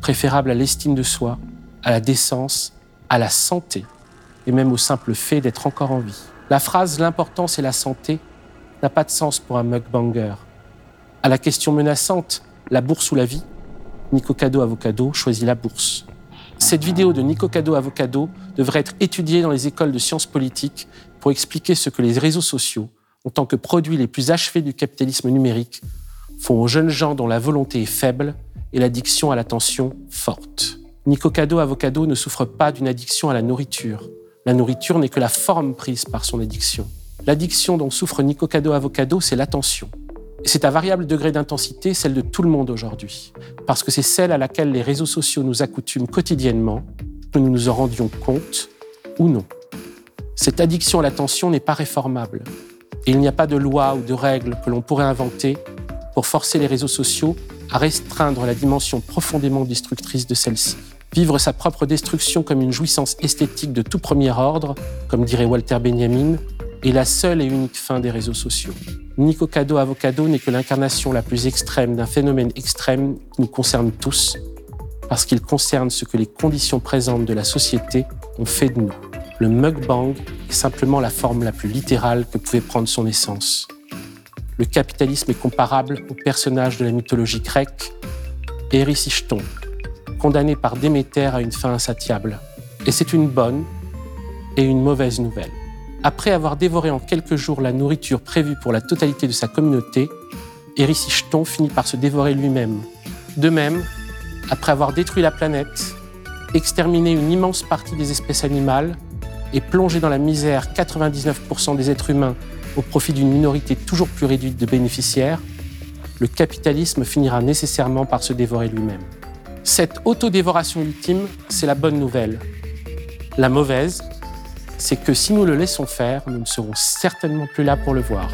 préférables 0.00 0.50
à 0.50 0.54
l'estime 0.54 0.94
de 0.94 1.02
soi, 1.02 1.38
à 1.82 1.90
la 1.90 2.00
décence, 2.00 2.74
à 3.08 3.18
la 3.18 3.28
santé, 3.28 3.84
et 4.46 4.52
même 4.52 4.72
au 4.72 4.76
simple 4.76 5.14
fait 5.14 5.40
d'être 5.40 5.66
encore 5.66 5.92
en 5.92 6.00
vie. 6.00 6.20
La 6.50 6.60
phrase 6.60 6.98
L'important 6.98 7.46
c'est 7.46 7.62
la 7.62 7.72
santé 7.72 8.18
n'a 8.82 8.90
pas 8.90 9.04
de 9.04 9.10
sens 9.10 9.38
pour 9.38 9.58
un 9.58 9.62
mukbanger. 9.62 10.34
À 11.22 11.28
la 11.28 11.38
question 11.38 11.72
menaçante 11.72 12.42
La 12.70 12.80
bourse 12.80 13.12
ou 13.12 13.14
la 13.14 13.24
vie 13.24 13.42
Nico 14.12 14.34
Cado 14.34 14.60
Avocado 14.60 15.12
choisit 15.12 15.44
la 15.44 15.54
bourse. 15.54 16.04
Cette 16.58 16.84
vidéo 16.84 17.12
de 17.12 17.22
Nico 17.22 17.48
Cado 17.48 17.74
Avocado 17.74 18.28
devrait 18.56 18.80
être 18.80 18.94
étudiée 19.00 19.42
dans 19.42 19.50
les 19.50 19.66
écoles 19.66 19.90
de 19.90 19.98
sciences 19.98 20.26
politiques 20.26 20.86
pour 21.18 21.30
expliquer 21.30 21.74
ce 21.74 21.90
que 21.90 22.02
les 22.02 22.18
réseaux 22.18 22.42
sociaux, 22.42 22.88
en 23.24 23.30
tant 23.30 23.46
que 23.46 23.56
produits 23.56 23.96
les 23.96 24.06
plus 24.06 24.30
achevés 24.30 24.62
du 24.62 24.74
capitalisme 24.74 25.30
numérique, 25.30 25.80
font 26.38 26.60
aux 26.60 26.68
jeunes 26.68 26.88
gens 26.88 27.14
dont 27.14 27.26
la 27.26 27.38
volonté 27.38 27.82
est 27.82 27.86
faible 27.86 28.34
et 28.72 28.80
l'addiction 28.80 29.30
à 29.30 29.36
l'attention 29.36 29.96
forte. 30.10 30.78
Nico 31.06 31.30
Cado 31.30 31.58
Avocado 31.58 32.06
ne 32.06 32.14
souffre 32.14 32.44
pas 32.44 32.70
d'une 32.70 32.86
addiction 32.88 33.30
à 33.30 33.34
la 33.34 33.42
nourriture. 33.42 34.08
La 34.44 34.54
nourriture 34.54 34.98
n'est 34.98 35.08
que 35.08 35.20
la 35.20 35.28
forme 35.28 35.74
prise 35.74 36.04
par 36.04 36.24
son 36.24 36.40
addiction. 36.40 36.88
L'addiction 37.26 37.76
dont 37.76 37.90
souffre 37.90 38.22
Nico 38.22 38.48
Cado 38.48 38.72
Avocado, 38.72 39.20
c'est 39.20 39.36
l'attention. 39.36 39.88
C'est 40.44 40.64
à 40.64 40.70
variable 40.70 41.06
degré 41.06 41.30
d'intensité 41.30 41.94
celle 41.94 42.12
de 42.12 42.22
tout 42.22 42.42
le 42.42 42.48
monde 42.48 42.68
aujourd'hui. 42.68 43.32
Parce 43.68 43.84
que 43.84 43.92
c'est 43.92 44.02
celle 44.02 44.32
à 44.32 44.38
laquelle 44.38 44.72
les 44.72 44.82
réseaux 44.82 45.06
sociaux 45.06 45.44
nous 45.44 45.62
accoutument 45.62 46.06
quotidiennement, 46.06 46.82
que 47.32 47.38
nous 47.38 47.50
nous 47.50 47.68
en 47.68 47.74
rendions 47.74 48.08
compte 48.08 48.68
ou 49.20 49.28
non. 49.28 49.44
Cette 50.34 50.60
addiction 50.60 50.98
à 50.98 51.02
l'attention 51.02 51.48
n'est 51.48 51.60
pas 51.60 51.74
réformable. 51.74 52.42
Et 53.06 53.12
il 53.12 53.20
n'y 53.20 53.28
a 53.28 53.32
pas 53.32 53.46
de 53.46 53.56
loi 53.56 53.94
ou 53.94 54.02
de 54.02 54.12
règles 54.12 54.58
que 54.64 54.70
l'on 54.70 54.80
pourrait 54.80 55.04
inventer 55.04 55.56
pour 56.14 56.26
forcer 56.26 56.58
les 56.58 56.66
réseaux 56.66 56.88
sociaux 56.88 57.36
à 57.70 57.78
restreindre 57.78 58.44
la 58.44 58.54
dimension 58.54 59.00
profondément 59.00 59.64
destructrice 59.64 60.26
de 60.26 60.34
celle-ci. 60.34 60.76
Vivre 61.14 61.36
sa 61.36 61.52
propre 61.52 61.84
destruction 61.84 62.42
comme 62.42 62.62
une 62.62 62.72
jouissance 62.72 63.16
esthétique 63.20 63.74
de 63.74 63.82
tout 63.82 63.98
premier 63.98 64.30
ordre, 64.30 64.74
comme 65.08 65.26
dirait 65.26 65.44
Walter 65.44 65.78
Benjamin, 65.78 66.36
est 66.82 66.92
la 66.92 67.04
seule 67.04 67.42
et 67.42 67.44
unique 67.44 67.76
fin 67.76 68.00
des 68.00 68.10
réseaux 68.10 68.32
sociaux. 68.32 68.72
Nico 69.18 69.46
Cado 69.46 69.76
Avocado 69.76 70.26
n'est 70.26 70.38
que 70.38 70.50
l'incarnation 70.50 71.12
la 71.12 71.20
plus 71.20 71.46
extrême 71.46 71.96
d'un 71.96 72.06
phénomène 72.06 72.50
extrême 72.56 73.16
qui 73.34 73.42
nous 73.42 73.46
concerne 73.46 73.92
tous, 73.92 74.38
parce 75.10 75.26
qu'il 75.26 75.42
concerne 75.42 75.90
ce 75.90 76.06
que 76.06 76.16
les 76.16 76.24
conditions 76.24 76.80
présentes 76.80 77.26
de 77.26 77.34
la 77.34 77.44
société 77.44 78.06
ont 78.38 78.46
fait 78.46 78.70
de 78.70 78.80
nous. 78.80 78.92
Le 79.38 79.50
mukbang 79.50 80.14
est 80.48 80.52
simplement 80.52 80.98
la 80.98 81.10
forme 81.10 81.44
la 81.44 81.52
plus 81.52 81.68
littérale 81.68 82.24
que 82.32 82.38
pouvait 82.38 82.62
prendre 82.62 82.88
son 82.88 83.06
essence. 83.06 83.68
Le 84.56 84.64
capitalisme 84.64 85.30
est 85.30 85.38
comparable 85.38 86.06
au 86.08 86.14
personnage 86.14 86.78
de 86.78 86.86
la 86.86 86.92
mythologie 86.92 87.40
grecque, 87.40 87.92
Éricichton, 88.72 89.38
condamné 90.22 90.54
par 90.54 90.76
Déméter 90.76 91.26
à 91.26 91.40
une 91.40 91.50
fin 91.50 91.72
insatiable. 91.72 92.38
Et 92.86 92.92
c'est 92.92 93.12
une 93.12 93.26
bonne 93.26 93.64
et 94.56 94.62
une 94.62 94.80
mauvaise 94.80 95.18
nouvelle. 95.18 95.50
Après 96.04 96.30
avoir 96.30 96.56
dévoré 96.56 96.90
en 96.90 97.00
quelques 97.00 97.34
jours 97.34 97.60
la 97.60 97.72
nourriture 97.72 98.20
prévue 98.20 98.54
pour 98.62 98.72
la 98.72 98.80
totalité 98.80 99.26
de 99.26 99.32
sa 99.32 99.48
communauté, 99.48 100.08
Éricichton 100.76 101.44
finit 101.44 101.70
par 101.70 101.88
se 101.88 101.96
dévorer 101.96 102.34
lui-même. 102.34 102.82
De 103.36 103.50
même, 103.50 103.82
après 104.48 104.70
avoir 104.70 104.92
détruit 104.92 105.24
la 105.24 105.32
planète, 105.32 105.96
exterminer 106.54 107.10
une 107.10 107.32
immense 107.32 107.64
partie 107.64 107.96
des 107.96 108.12
espèces 108.12 108.44
animales 108.44 108.96
et 109.52 109.60
plonger 109.60 109.98
dans 109.98 110.08
la 110.08 110.18
misère 110.18 110.68
99% 110.72 111.76
des 111.76 111.90
êtres 111.90 112.10
humains 112.10 112.36
au 112.76 112.82
profit 112.82 113.12
d'une 113.12 113.28
minorité 113.28 113.74
toujours 113.74 114.08
plus 114.08 114.26
réduite 114.26 114.56
de 114.56 114.66
bénéficiaires, 114.66 115.40
le 116.20 116.28
capitalisme 116.28 117.04
finira 117.04 117.42
nécessairement 117.42 118.06
par 118.06 118.22
se 118.22 118.32
dévorer 118.32 118.68
lui-même. 118.68 119.02
Cette 119.64 120.00
autodévoration 120.04 120.82
ultime, 120.82 121.28
c'est 121.48 121.66
la 121.66 121.76
bonne 121.76 121.98
nouvelle. 121.98 122.40
La 123.38 123.48
mauvaise, 123.48 124.02
c'est 124.76 125.02
que 125.02 125.14
si 125.14 125.32
nous 125.32 125.44
le 125.44 125.54
laissons 125.54 125.86
faire, 125.86 126.22
nous 126.26 126.38
ne 126.38 126.44
serons 126.44 126.74
certainement 126.74 127.46
plus 127.46 127.62
là 127.62 127.76
pour 127.76 127.94
le 127.94 128.00
voir. 128.00 128.28